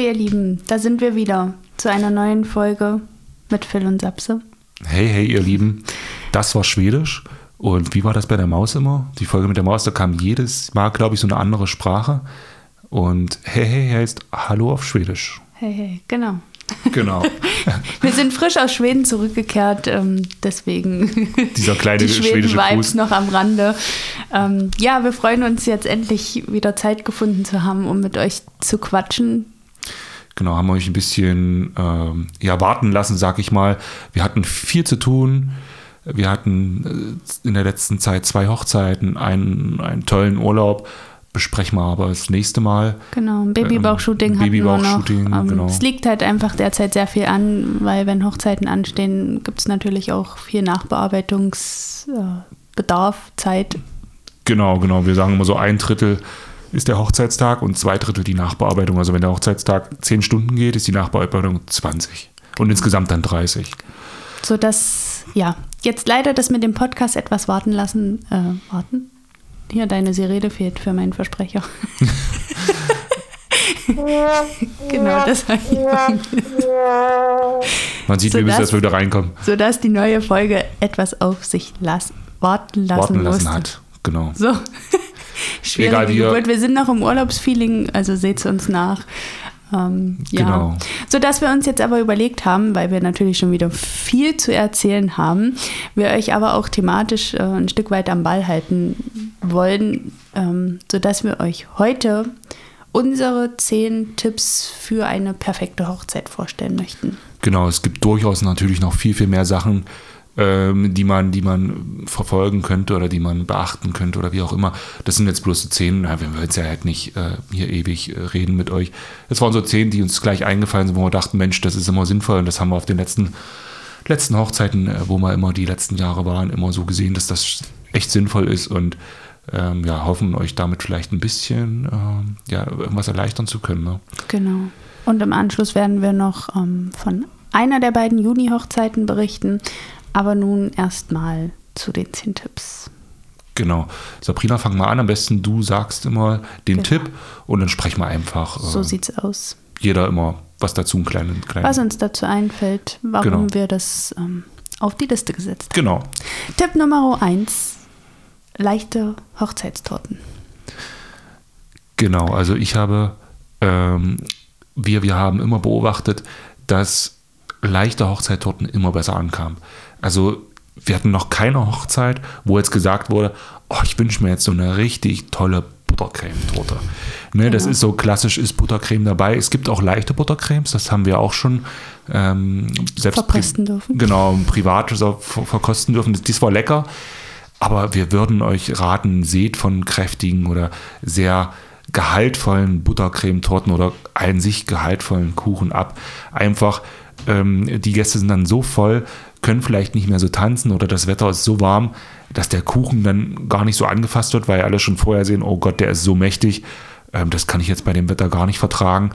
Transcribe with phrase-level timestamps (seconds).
[0.00, 3.00] ihr Lieben, da sind wir wieder zu einer neuen Folge
[3.50, 4.40] mit Phil und Sapse.
[4.84, 5.84] Hey, hey, ihr Lieben,
[6.32, 7.24] das war Schwedisch.
[7.58, 9.10] Und wie war das bei der Maus immer?
[9.18, 12.22] Die Folge mit der Maus, da kam jedes Mal, glaube ich, so eine andere Sprache.
[12.88, 15.40] Und hey, hey heißt Hallo auf Schwedisch.
[15.54, 16.38] Hey, hey, genau.
[16.92, 17.22] Genau.
[18.00, 22.94] Wir sind frisch aus Schweden zurückgekehrt, ähm, deswegen Dieser kleine die schwedische Fuß.
[22.94, 23.74] noch am Rande.
[24.32, 28.42] Ähm, ja, wir freuen uns jetzt endlich wieder Zeit gefunden zu haben, um mit euch
[28.60, 29.46] zu quatschen.
[30.40, 33.76] Genau, haben euch ein bisschen ähm, ja, warten lassen, sag ich mal.
[34.14, 35.50] Wir hatten viel zu tun.
[36.06, 40.88] Wir hatten äh, in der letzten Zeit zwei Hochzeiten, einen, einen tollen Urlaub.
[41.34, 42.94] Besprechen wir aber das nächste Mal.
[43.10, 44.78] Genau, ein Babybauchshooting Ähm, hatten wir noch.
[44.78, 45.66] Babybauchshooting, Ähm, genau.
[45.66, 50.10] Es liegt halt einfach derzeit sehr viel an, weil wenn Hochzeiten anstehen, gibt es natürlich
[50.10, 53.76] auch viel Nachbearbeitungsbedarf, Zeit.
[54.46, 55.04] Genau, genau.
[55.04, 56.18] Wir sagen immer so, ein Drittel
[56.72, 58.98] ist der Hochzeitstag und zwei Drittel die Nachbearbeitung.
[58.98, 62.30] Also wenn der Hochzeitstag zehn Stunden geht, ist die Nachbearbeitung 20.
[62.58, 63.70] Und insgesamt dann 30.
[64.42, 68.20] sodass, ja, jetzt leider das mit dem Podcast etwas warten lassen.
[68.30, 69.10] Äh, warten?
[69.72, 71.62] Hier, deine Sirene fehlt für meinen Versprecher.
[74.88, 75.58] genau, das war
[78.08, 79.30] Man sieht, So wie wir das- dass wir wieder reinkommen.
[79.44, 83.52] Sodass die neue Folge etwas auf sich las warten lassen Warten lassen musste.
[83.52, 83.80] hat.
[84.02, 84.32] Genau.
[84.34, 84.52] So.
[85.62, 86.46] Schwierige Egal, wir- Geburt.
[86.48, 89.02] Wir sind noch im Urlaubsfeeling, also seht es uns nach.
[89.72, 90.42] Ähm, ja.
[90.44, 90.76] Genau.
[91.08, 95.16] Sodass wir uns jetzt aber überlegt haben, weil wir natürlich schon wieder viel zu erzählen
[95.16, 95.54] haben,
[95.94, 98.96] wir euch aber auch thematisch äh, ein Stück weit am Ball halten
[99.40, 102.24] wollen, ähm, sodass wir euch heute
[102.92, 107.16] unsere zehn Tipps für eine perfekte Hochzeit vorstellen möchten.
[107.40, 109.84] Genau, es gibt durchaus natürlich noch viel, viel mehr Sachen,
[110.40, 114.54] ähm, die, man, die man verfolgen könnte oder die man beachten könnte oder wie auch
[114.54, 114.72] immer.
[115.04, 117.68] Das sind jetzt bloß so zehn, ja, wir wollen jetzt ja halt nicht äh, hier
[117.68, 118.90] ewig äh, reden mit euch.
[119.28, 121.88] Das waren so zehn, die uns gleich eingefallen sind, wo wir dachten, Mensch, das ist
[121.88, 123.34] immer sinnvoll und das haben wir auf den letzten,
[124.08, 127.60] letzten Hochzeiten, äh, wo wir immer die letzten Jahre waren, immer so gesehen, dass das
[127.92, 128.96] echt sinnvoll ist und
[129.52, 133.84] ähm, ja, hoffen euch damit vielleicht ein bisschen ähm, ja, irgendwas erleichtern zu können.
[133.84, 134.00] Ne?
[134.28, 134.70] Genau.
[135.04, 139.60] Und im Anschluss werden wir noch ähm, von einer der beiden Juni-Hochzeiten berichten.
[140.12, 142.90] Aber nun erstmal zu den zehn Tipps.
[143.54, 143.86] Genau.
[144.20, 145.00] Sabrina, fang mal an.
[145.00, 146.88] Am besten du sagst immer den Genau.
[146.88, 147.10] Tipp
[147.46, 149.56] und dann sprechen wir einfach So äh, sieht's aus.
[149.80, 151.40] jeder immer was dazu, einen kleinen.
[151.42, 153.54] kleinen Was uns dazu einfällt, warum Genau.
[153.54, 154.44] wir das ähm,
[154.78, 156.00] auf die Liste gesetzt Genau.
[156.00, 156.08] haben.
[156.56, 157.76] Tipp Nummer eins:
[158.56, 160.18] leichte Hochzeitstorten.
[161.96, 162.26] Genau.
[162.28, 163.14] Also ich habe,
[163.60, 164.16] ähm,
[164.74, 166.22] wir, wir haben immer beobachtet,
[166.66, 167.16] dass
[167.62, 169.56] leichte Hochzeittorten immer besser ankamen.
[170.00, 170.42] Also
[170.76, 173.32] wir hatten noch keine Hochzeit, wo jetzt gesagt wurde,
[173.68, 176.76] oh, ich wünsche mir jetzt so eine richtig tolle Buttercreme-Torte.
[177.34, 177.72] Ne, Das Genau.
[177.72, 179.36] ist so klassisch, ist Buttercreme dabei.
[179.36, 181.64] Es gibt auch leichte Buttercremes, das haben wir auch schon
[182.10, 183.98] ähm, selbst Verkosten dürfen.
[183.98, 186.12] Genau, privat so ver verkosten dürfen.
[186.12, 186.84] Das, das war lecker,
[187.58, 190.70] aber wir würden euch raten, seht von kräftigen oder
[191.02, 191.52] sehr
[191.92, 195.98] gehaltvollen Buttercremetorten oder an sich gehaltvollen Kuchen ab.
[196.32, 196.82] Einfach,
[197.26, 199.04] ähm, die Gäste sind dann so voll,
[199.42, 201.94] können vielleicht nicht mehr so tanzen oder das Wetter ist so warm,
[202.32, 205.56] dass der Kuchen dann gar nicht so angefasst wird, weil alle schon vorher sehen, oh
[205.56, 206.62] Gott, der ist so mächtig,
[207.12, 209.10] ähm, das kann ich jetzt bei dem Wetter gar nicht vertragen.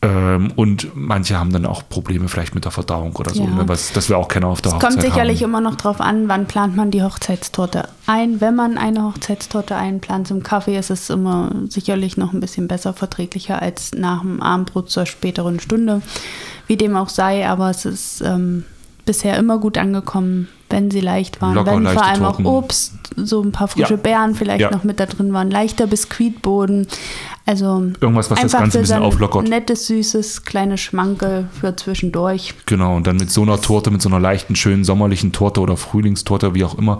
[0.00, 3.50] Ähm, und manche haben dann auch Probleme vielleicht mit der Verdauung oder so, Ja.
[3.50, 5.50] ne, was, das wir auch keiner auf der Es Hochzeit kommt sicherlich haben.
[5.50, 8.40] immer noch drauf an, wann plant man die Hochzeitstorte ein.
[8.40, 12.92] Wenn man eine Hochzeitstorte einplant zum Kaffee, ist es immer sicherlich noch ein bisschen besser
[12.92, 16.00] verträglicher als nach dem Abendbrot zur späteren Stunde.
[16.68, 18.64] Wie dem auch sei, aber es ist ähm,
[19.04, 21.54] bisher immer gut angekommen, wenn sie leicht waren.
[21.54, 22.46] Locker, wenn vor allem Torten.
[22.46, 24.00] auch Obst, so ein paar frische Ja.
[24.00, 24.70] Beeren vielleicht Ja.
[24.70, 26.86] noch mit da drin waren, leichter Biskuitboden.
[27.46, 29.48] Also Irgendwas, was das Ganze ein bisschen auflockert.
[29.48, 32.54] Nettes, süßes, kleines Schmankel für zwischendurch.
[32.66, 35.76] Genau, und dann mit so einer Torte, mit so einer leichten, schönen sommerlichen Torte oder
[35.76, 36.98] Frühlingstorte, wie auch immer,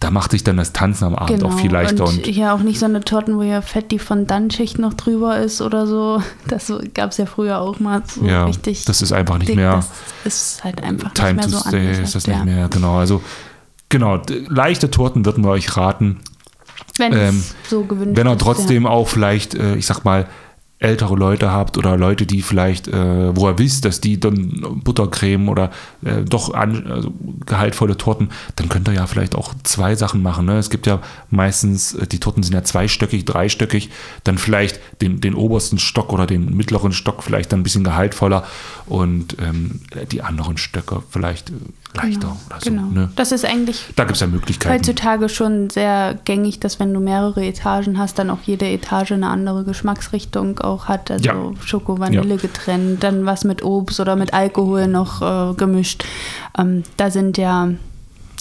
[0.00, 1.96] da macht sich dann das Tanzen am Abend auch viel leichter.
[1.96, 2.08] Genau.
[2.08, 5.38] Und, Und, hier auch nicht so eine Torten, wo ja Fett die Fondantschicht noch drüber
[5.38, 6.22] ist oder so.
[6.46, 8.84] Das gab es ja früher auch mal so ja, richtig.
[8.84, 9.56] das ist einfach nicht dick.
[9.56, 9.84] mehr
[10.22, 12.34] Das ist halt einfach Time nicht to mehr so Stay, angesagt, ist das ja.
[12.36, 12.98] nicht mehr, genau.
[12.98, 13.22] Also,
[13.88, 16.20] genau, leichte Torten würden wir euch raten.
[16.96, 20.28] Wenn Ähm, es so gewünscht Wenn ihr ist, trotzdem auch vielleicht, äh, ich sag mal,
[20.80, 25.48] ältere Leute habt oder Leute, die vielleicht, äh, wo ihr wisst, dass die dann Buttercreme
[25.48, 25.70] oder
[26.04, 27.12] äh, doch an, also
[27.46, 30.46] gehaltvolle Torten, dann könnt ihr ja vielleicht auch zwei Sachen machen.
[30.46, 30.56] Ne?
[30.58, 33.90] Es gibt ja meistens, äh, die Torten sind ja zweistöckig, dreistöckig,
[34.22, 38.44] dann vielleicht den, den obersten Stock oder den mittleren Stock vielleicht dann ein bisschen gehaltvoller
[38.86, 39.80] und ähm,
[40.12, 41.54] die anderen Stöcke vielleicht äh,
[41.94, 42.70] leichter oder so.
[42.70, 42.86] Genau.
[42.86, 43.10] Ne?
[43.16, 44.74] Das ist eigentlich Da gibt es ja Möglichkeiten.
[44.74, 49.28] heutzutage schon sehr gängig, dass wenn du mehrere Etagen hast, dann auch jede Etage eine
[49.28, 51.34] andere Geschmacksrichtung auch hat, also Ja.
[51.64, 56.04] Schoko-Vanille getrennt, dann was mit Obst oder mit Alkohol noch äh, gemischt.
[56.56, 57.68] Ähm, da sind ja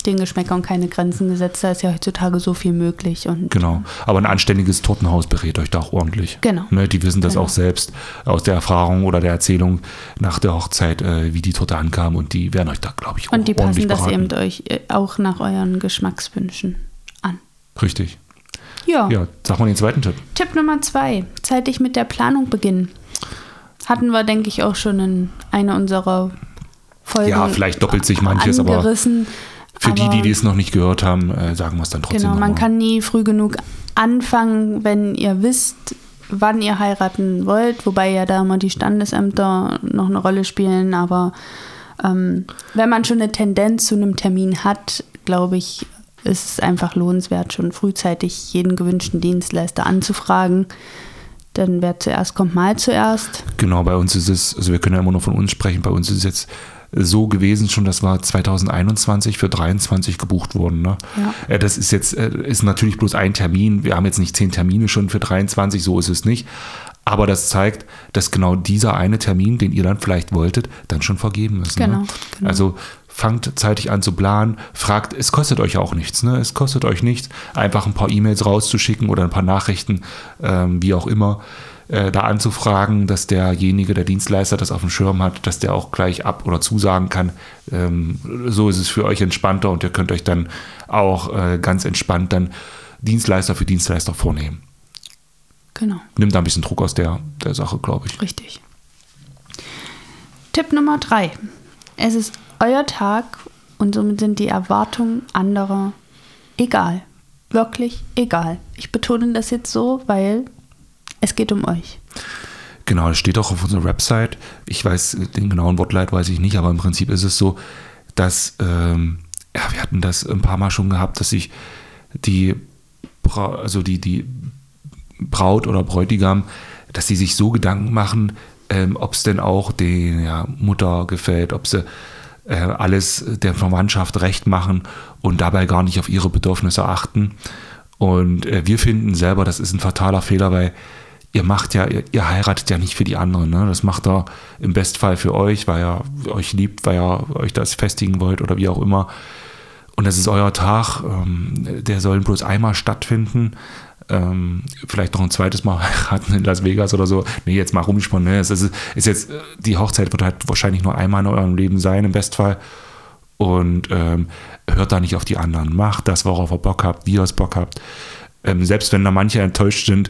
[0.06, 3.28] den Geschmäckern keine Grenzen gesetzt, da ist ja heutzutage so viel möglich.
[3.28, 3.82] Und Genau.
[4.06, 6.38] Aber ein anständiges Tortenhaus berät euch da auch ordentlich.
[6.40, 6.62] Genau.
[6.70, 7.44] Ne, die wissen das Genau.
[7.46, 7.92] auch selbst
[8.24, 9.82] aus der Erfahrung oder der Erzählung
[10.20, 12.16] nach der Hochzeit, äh, wie die Torte ankam.
[12.16, 14.14] Und die werden euch da, glaube ich, auch Und die passen das beraten.
[14.30, 16.78] eben euch äh, auch nach euren Geschmackswünschen
[17.22, 17.40] an.
[17.82, 18.18] Richtig.
[18.88, 19.10] Ja.
[19.10, 20.16] Ja, sag mal den zweiten Tipp.
[20.34, 22.90] Tipp Nummer zwei: zeitig mit der Planung beginnen.
[23.86, 26.32] Hatten wir, denke ich, auch schon in einer unserer
[27.04, 27.30] Folgen.
[27.30, 29.28] Ja, vielleicht doppelt sich manches, aber angerissen.
[29.80, 32.22] Für die, aber die es noch nicht gehört haben, äh, sagen wir es dann trotzdem
[32.22, 32.56] Genau, man nochmal.
[32.60, 33.58] kann nie früh genug
[33.96, 35.96] anfangen, wenn ihr wisst,
[36.30, 41.32] wann ihr heiraten wollt, wobei ja da immer die Standesämter noch eine Rolle spielen, aber
[42.04, 45.86] ähm, wenn man schon eine Tendenz zu einem Termin hat, glaube ich,
[46.28, 50.68] ist es einfach lohnenswert, schon frühzeitig jeden gewünschten Dienstleister anzufragen.
[51.56, 53.44] Denn wer zuerst kommt, mal zuerst.
[53.58, 55.90] Genau, bei uns ist es, also wir können ja immer nur von uns sprechen, bei
[55.90, 56.50] uns ist es jetzt
[56.92, 60.82] so gewesen schon, das war 2021 für 23 gebucht worden.
[60.82, 60.98] Ne?
[61.18, 61.34] Ja.
[61.48, 63.84] Äh, Das ist jetzt, äh, ist natürlich bloß ein Termin.
[63.84, 66.48] Wir haben jetzt nicht zehn Termine schon für 23, so ist es nicht.
[67.04, 71.18] Aber das zeigt, dass genau dieser eine Termin, den ihr dann vielleicht wolltet, dann schon
[71.18, 71.78] vergeben ist.
[71.78, 72.08] Genau, ne?
[72.38, 72.50] genau.
[72.50, 72.76] Also
[73.18, 76.38] fangt zeitig an zu planen, fragt, es kostet euch auch nichts, ne?
[76.38, 80.02] Es kostet euch nichts, einfach ein paar E-Mails rauszuschicken oder ein paar Nachrichten,
[80.40, 81.42] ähm, wie auch immer,
[81.88, 85.90] äh, da anzufragen, dass derjenige, der Dienstleister das auf dem Schirm hat, dass der auch
[85.90, 87.32] gleich ab oder zusagen kann.
[87.72, 90.50] Ähm, so ist es für euch entspannter und ihr könnt euch dann
[90.88, 92.52] auch äh, ganz entspannt dann
[93.02, 94.62] Dienstleister für Dienstleister vornehmen.
[95.74, 96.00] Genau.
[96.20, 98.22] Nimmt da ein bisschen Druck aus der, der Sache, glaube ich.
[98.22, 98.62] Richtig.
[100.54, 101.32] Tipp Nummer drei.
[101.98, 103.26] Es ist euer Tag
[103.78, 105.94] und somit sind die Erwartungen anderer
[106.58, 107.02] egal.
[107.50, 108.58] Wirklich egal.
[108.76, 110.46] Ich betone das jetzt so, weil
[111.22, 112.00] es geht um euch.
[112.86, 114.38] Genau, das steht auch auf unserer Website.
[114.66, 117.58] Ich weiß, den genauen Wortleit weiß ich nicht, aber im Prinzip ist es so,
[118.16, 119.20] dass, ähm,
[119.56, 121.52] ja, wir hatten das ein paar Mal schon gehabt, dass sich
[122.14, 122.56] die,
[123.24, 124.26] Bra also die, die
[125.20, 126.44] Braut oder Bräutigam,
[126.94, 128.34] dass sie sich so Gedanken machen,
[128.70, 131.84] ähm, ob es denn auch der ja, Mutter gefällt, ob sie
[132.46, 134.84] äh, alles der Verwandtschaft recht machen
[135.22, 137.36] und dabei gar nicht auf ihre Bedürfnisse achten.
[137.98, 140.74] Und äh, wir finden selber, das ist ein fataler Fehler, weil
[141.34, 143.50] ihr macht ja, ihr, ihr heiratet ja nicht für die anderen.
[143.50, 143.66] Ne?
[143.68, 144.26] Das macht er
[144.60, 148.58] im Bestfall für euch, weil er euch liebt, weil er euch das festigen wollt oder
[148.58, 149.08] wie auch immer.
[149.96, 153.54] Und das ist euer Tag, ähm, der soll bloß einmal stattfinden.
[154.10, 155.80] Ähm, vielleicht noch ein zweites Mal
[156.12, 157.26] heiraten in Las Vegas oder so.
[157.46, 158.32] Nee, jetzt mal rumgesponnen.
[158.32, 158.40] Ne?
[158.40, 161.80] Es ist, ist jetzt, äh, die Hochzeit wird halt wahrscheinlich nur einmal in eurem Leben
[161.80, 162.58] sein, im Bestfall.
[163.38, 164.28] Und ähm,
[164.70, 165.76] hört da nicht auf die anderen.
[165.76, 167.80] Macht das, worauf ihr Bock habt, wie ihr es Bock habt.
[168.44, 170.10] Ähm, selbst wenn da manche enttäuscht sind,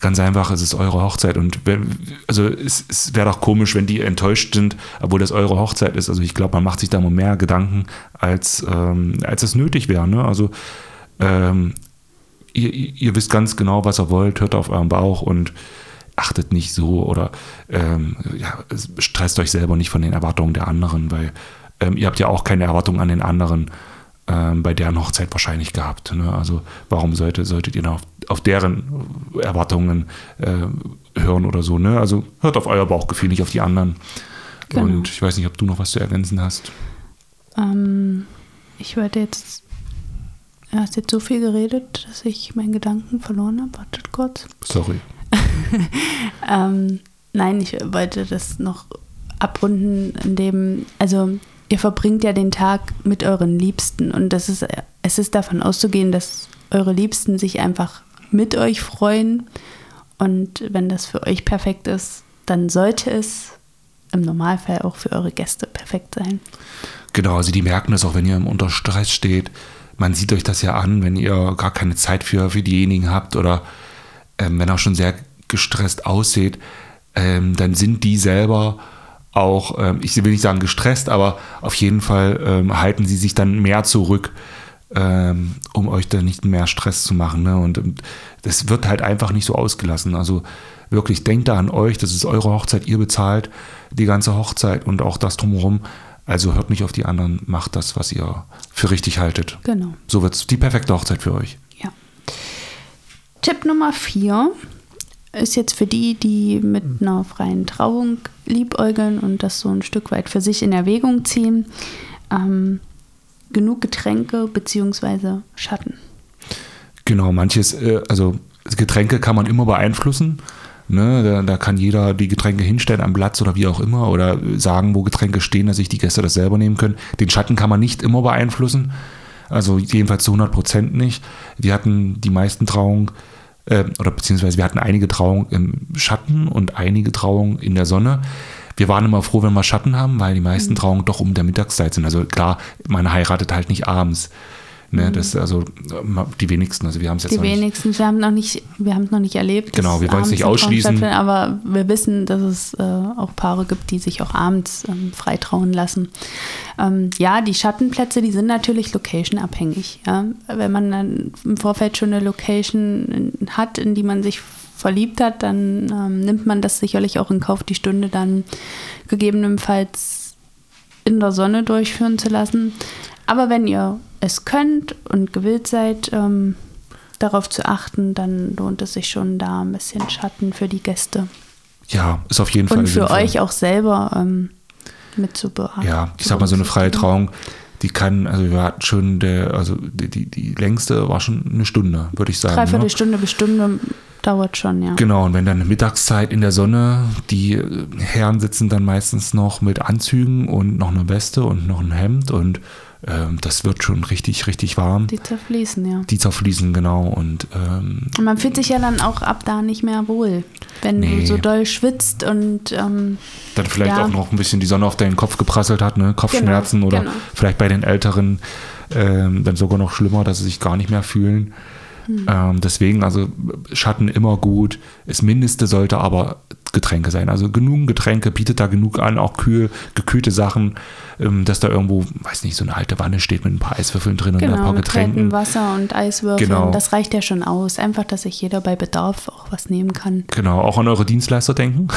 [0.00, 1.36] ganz einfach, es ist eure Hochzeit.
[1.36, 1.96] Und wenn,
[2.26, 6.08] also es, es wäre doch komisch, wenn die enttäuscht sind, obwohl das eure Hochzeit ist.
[6.08, 9.88] Also ich glaube, man macht sich da mal mehr Gedanken, als, ähm, als es nötig
[9.88, 10.06] wäre.
[10.06, 10.24] Ne?
[10.24, 10.50] Also
[11.18, 11.74] ähm,
[12.56, 15.52] ihr, ihr wisst ganz genau, was ihr wollt, hört auf euren Bauch und
[16.16, 17.30] achtet nicht so oder
[17.68, 21.32] ähm, ja, es stresst euch selber nicht von den Erwartungen der anderen, weil
[21.80, 23.70] ähm, ihr habt ja auch keine Erwartungen an den anderen
[24.28, 26.14] ähm, bei deren Hochzeit wahrscheinlich gehabt.
[26.14, 26.32] Ne?
[26.32, 29.06] Also warum sollte, solltet ihr auf, auf deren
[29.40, 30.06] Erwartungen
[30.38, 31.78] äh, hören oder so?
[31.78, 32.00] Ne?
[32.00, 33.96] Also hört auf euer Bauchgefühl, nicht auf die anderen.
[34.70, 34.84] Genau.
[34.84, 36.72] Und ich weiß nicht, ob du noch was zu ergänzen hast.
[37.56, 38.26] Ähm,
[38.78, 39.62] ich werde jetzt.
[40.70, 43.78] Du hast jetzt so viel geredet, dass ich meinen Gedanken verloren habe.
[43.78, 44.46] Wartet kurz.
[44.64, 45.00] Sorry.
[46.48, 47.00] Ähm,
[47.32, 48.86] nein, ich wollte das noch
[49.38, 54.64] abrunden, indem, also ihr verbringt ja den Tag mit euren Liebsten und das ist,
[55.02, 59.48] es ist davon auszugehen, dass eure Liebsten sich einfach mit euch freuen
[60.18, 63.52] und wenn das für euch perfekt ist, dann sollte es
[64.12, 66.40] im Normalfall auch für eure Gäste perfekt sein.
[67.12, 69.50] Genau, also die merken das auch, wenn ihr unter Stress steht.
[69.98, 73.36] Man sieht euch das ja an, wenn ihr gar keine Zeit für, für diejenigen habt
[73.36, 73.62] oder
[74.38, 75.14] ähm, wenn ihr schon sehr
[75.48, 76.58] gestresst aussieht,
[77.14, 78.78] ähm, dann sind die selber
[79.32, 83.34] auch, ähm, ich will nicht sagen gestresst, aber auf jeden Fall ähm, halten sie sich
[83.34, 84.32] dann mehr zurück,
[84.94, 87.42] ähm, um euch dann nicht mehr Stress zu machen.
[87.42, 87.56] Ne?
[87.56, 87.80] Und
[88.42, 90.14] das wird halt einfach nicht so ausgelassen.
[90.14, 90.42] Also
[90.90, 93.50] wirklich, denkt da an euch, das ist eure Hochzeit, ihr bezahlt
[93.90, 95.80] die ganze Hochzeit und auch das drumherum.
[96.26, 99.58] Also hört nicht auf die anderen, macht das, was ihr für richtig haltet.
[99.62, 99.94] Genau.
[100.08, 101.56] So wird es die perfekte Hochzeit für euch.
[101.78, 101.92] Ja.
[103.42, 104.50] Tipp Nummer vier
[105.32, 110.10] ist jetzt für die, die mit einer freien Trauung liebäugeln und das so ein Stück
[110.10, 111.66] weit für sich in Erwägung ziehen.
[112.30, 112.80] Ähm,
[113.50, 115.38] genug Getränke bzw.
[115.54, 115.94] Schatten.
[117.04, 118.36] Genau, manches, äh, also
[118.76, 120.40] Getränke kann man immer beeinflussen.
[120.88, 124.38] Ne, da, da, kann jeder die Getränke hinstellen am Platz oder wie auch immer oder
[124.56, 126.94] sagen, wo Getränke stehen, dass sich die Gäste das selber nehmen können.
[127.18, 128.92] Den Schatten kann man nicht immer beeinflussen,
[129.48, 131.24] also jedenfalls zu 100 Prozent nicht.
[131.58, 133.10] Wir hatten die meisten Trauungen
[133.66, 138.22] äh, oder beziehungsweise wir hatten einige Trauungen im Schatten und einige Trauungen in der Sonne.
[138.76, 140.76] Wir waren immer froh, wenn wir Schatten haben, weil die meisten mhm.
[140.76, 142.04] Trauungen doch um der Mittagszeit sind.
[142.04, 144.30] Also klar, man heiratet halt nicht abends.
[144.90, 145.12] Ne, mhm.
[145.14, 145.64] das also
[146.40, 147.98] die wenigsten, also wir haben es jetzt Die wenigsten, nicht.
[147.98, 149.74] wir haben noch nicht, wir haben es noch nicht erlebt.
[149.74, 151.02] Genau, wir wollen es nicht ausschließen.
[151.02, 155.72] Aber wir wissen, dass es äh, auch Paare gibt, die sich auch abends ähm, freitrauen
[155.72, 156.08] lassen.
[156.78, 160.00] Ähm, ja, die Schattenplätze, die sind natürlich location-abhängig.
[160.06, 160.24] Ja?
[160.46, 164.40] Wenn man dann im Vorfeld schon eine Location hat, in die man sich
[164.76, 168.44] verliebt hat, dann ähm, nimmt man das sicherlich auch in Kauf, die Stunde dann
[169.08, 170.34] gegebenenfalls
[171.04, 172.72] in der Sonne durchführen zu lassen.
[173.26, 176.56] Aber wenn ihr es könnt und gewillt seid, ähm,
[177.18, 181.28] darauf zu achten, dann lohnt es sich schon da ein bisschen Schatten für die Gäste.
[181.88, 182.78] Ja, ist auf jeden Fall.
[182.78, 184.50] Und für euch auch selber ähm,
[185.16, 185.84] mitzubeachten.
[185.84, 187.30] Ja, ich sag mal, so eine freie Trauung,
[187.82, 191.64] die kann, also wir hatten schon, der, also die, die, die längste war schon eine
[191.64, 192.56] Stunde, würde ich sagen.
[192.56, 192.90] Dreiviertel ne?
[192.90, 193.78] Stunde bis Stunde
[194.22, 194.94] dauert schon, ja.
[194.94, 197.62] Genau, und wenn dann eine Mittagszeit in der Sonne, die
[197.98, 202.30] Herren sitzen dann meistens noch mit Anzügen und noch eine Weste und noch ein Hemd
[202.30, 202.60] und
[203.06, 205.06] ähm, das wird schon richtig, richtig warm.
[205.06, 206.02] Die zerfließen, ja.
[206.08, 207.04] Die zerfließen, genau.
[207.04, 210.44] Und, ähm, und man fühlt sich ja dann auch ab da nicht mehr wohl,
[210.82, 211.20] wenn nee.
[211.20, 213.18] du so doll schwitzt und ähm,
[213.54, 214.04] dann vielleicht ja.
[214.04, 216.14] auch noch ein bisschen die Sonne auf deinen Kopf geprasselt hat, ne?
[216.14, 217.12] Kopfschmerzen genau, oder genau.
[217.34, 218.40] vielleicht bei den Älteren
[218.94, 221.52] ähm, dann sogar noch schlimmer, dass sie sich gar nicht mehr fühlen.
[222.06, 222.26] Hm.
[222.28, 223.28] Ähm, deswegen, also
[223.72, 224.78] Schatten immer gut.
[225.06, 227.28] Das Mindeste sollte aber Getränke sein.
[227.28, 230.74] Also genug Getränke, bietet da genug an, auch kühl, gekühlte Sachen,
[231.18, 234.38] dass da irgendwo, weiß nicht, so eine alte Wanne steht mit ein paar Eiswürfeln drin
[234.38, 235.32] genau, und ein paar Getränken.
[235.32, 236.70] Wasser und Eiswürfeln, genau.
[236.70, 237.78] das reicht ja schon aus.
[237.78, 240.24] Einfach, dass sich jeder bei Bedarf auch was nehmen kann.
[240.28, 241.88] Genau, auch an eure Dienstleister denken.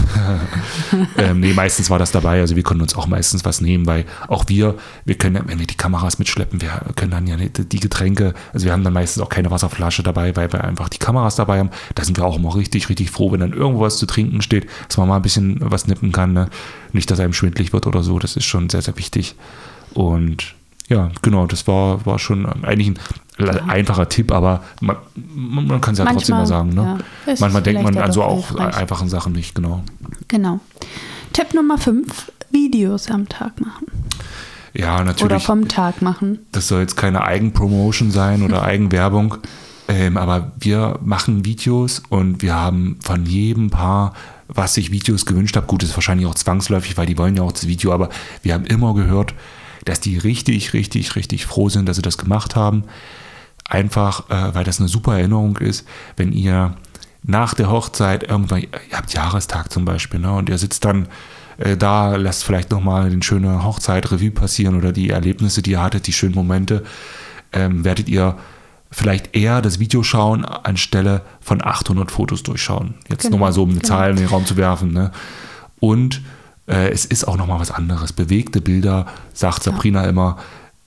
[1.17, 2.39] ähm, nee, meistens war das dabei.
[2.39, 5.67] Also wir konnten uns auch meistens was nehmen, weil auch wir, wir können, wenn wir
[5.67, 9.21] die Kameras mitschleppen, wir können dann ja nicht die Getränke, also wir haben dann meistens
[9.21, 11.69] auch keine Wasserflasche dabei, weil wir einfach die Kameras dabei haben.
[11.95, 14.67] Da sind wir auch immer richtig, richtig froh, wenn dann irgendwo was zu trinken steht
[14.87, 16.33] dass man mal ein bisschen was nippen kann.
[16.33, 16.49] Ne?
[16.93, 18.19] Nicht, dass einem schwindlig wird oder so.
[18.19, 19.35] Das ist schon sehr, sehr wichtig.
[19.93, 20.55] Und
[20.87, 22.99] ja, genau, das war, war schon eigentlich ein
[23.37, 23.65] ja.
[23.67, 26.69] einfacher Tipp, aber man, man kann es ja Manchmal, trotzdem mal sagen.
[26.69, 26.99] Ne?
[27.27, 28.75] Ja, Manchmal denkt man an so auch hilfreich.
[28.75, 29.83] einfachen Sachen nicht, genau.
[30.27, 30.59] Genau.
[31.31, 33.87] Tipp Nummer 5, Videos am Tag machen.
[34.73, 35.23] Ja, natürlich.
[35.23, 36.39] Oder vom Tag machen.
[36.51, 39.37] Das soll jetzt keine Eigenpromotion sein oder Eigenwerbung.
[39.87, 44.13] Ähm, aber wir machen Videos und wir haben von jedem Paar
[44.49, 45.67] was sich Videos gewünscht habe.
[45.67, 48.09] Gut, ist wahrscheinlich auch zwangsläufig, weil die wollen ja auch das Video, aber
[48.41, 49.33] wir haben immer gehört,
[49.85, 52.83] dass die richtig, richtig, richtig froh sind, dass sie das gemacht haben.
[53.69, 55.87] Einfach, äh, weil das eine super Erinnerung ist,
[56.17, 56.75] wenn ihr
[57.23, 61.07] nach der Hochzeit irgendwann, ihr habt Jahrestag zum Beispiel, ne, und ihr sitzt dann
[61.57, 65.83] äh, da, lasst vielleicht nochmal eine schöne Hochzeit Revue passieren oder die Erlebnisse, die ihr
[65.83, 66.83] hattet, die schönen Momente,
[67.53, 68.37] ähm, werdet ihr
[68.91, 72.95] vielleicht eher das Video schauen, anstelle von 800 Fotos durchschauen.
[73.07, 73.87] Jetzt genau, nochmal so, um eine genau.
[73.87, 74.91] Zahl in den Raum zu werfen.
[74.91, 75.11] Ne?
[75.79, 76.21] Und
[76.67, 78.13] äh, es ist auch nochmal was anderes.
[78.13, 80.09] Bewegte Bilder, sagt Sabrina ja.
[80.09, 80.37] immer.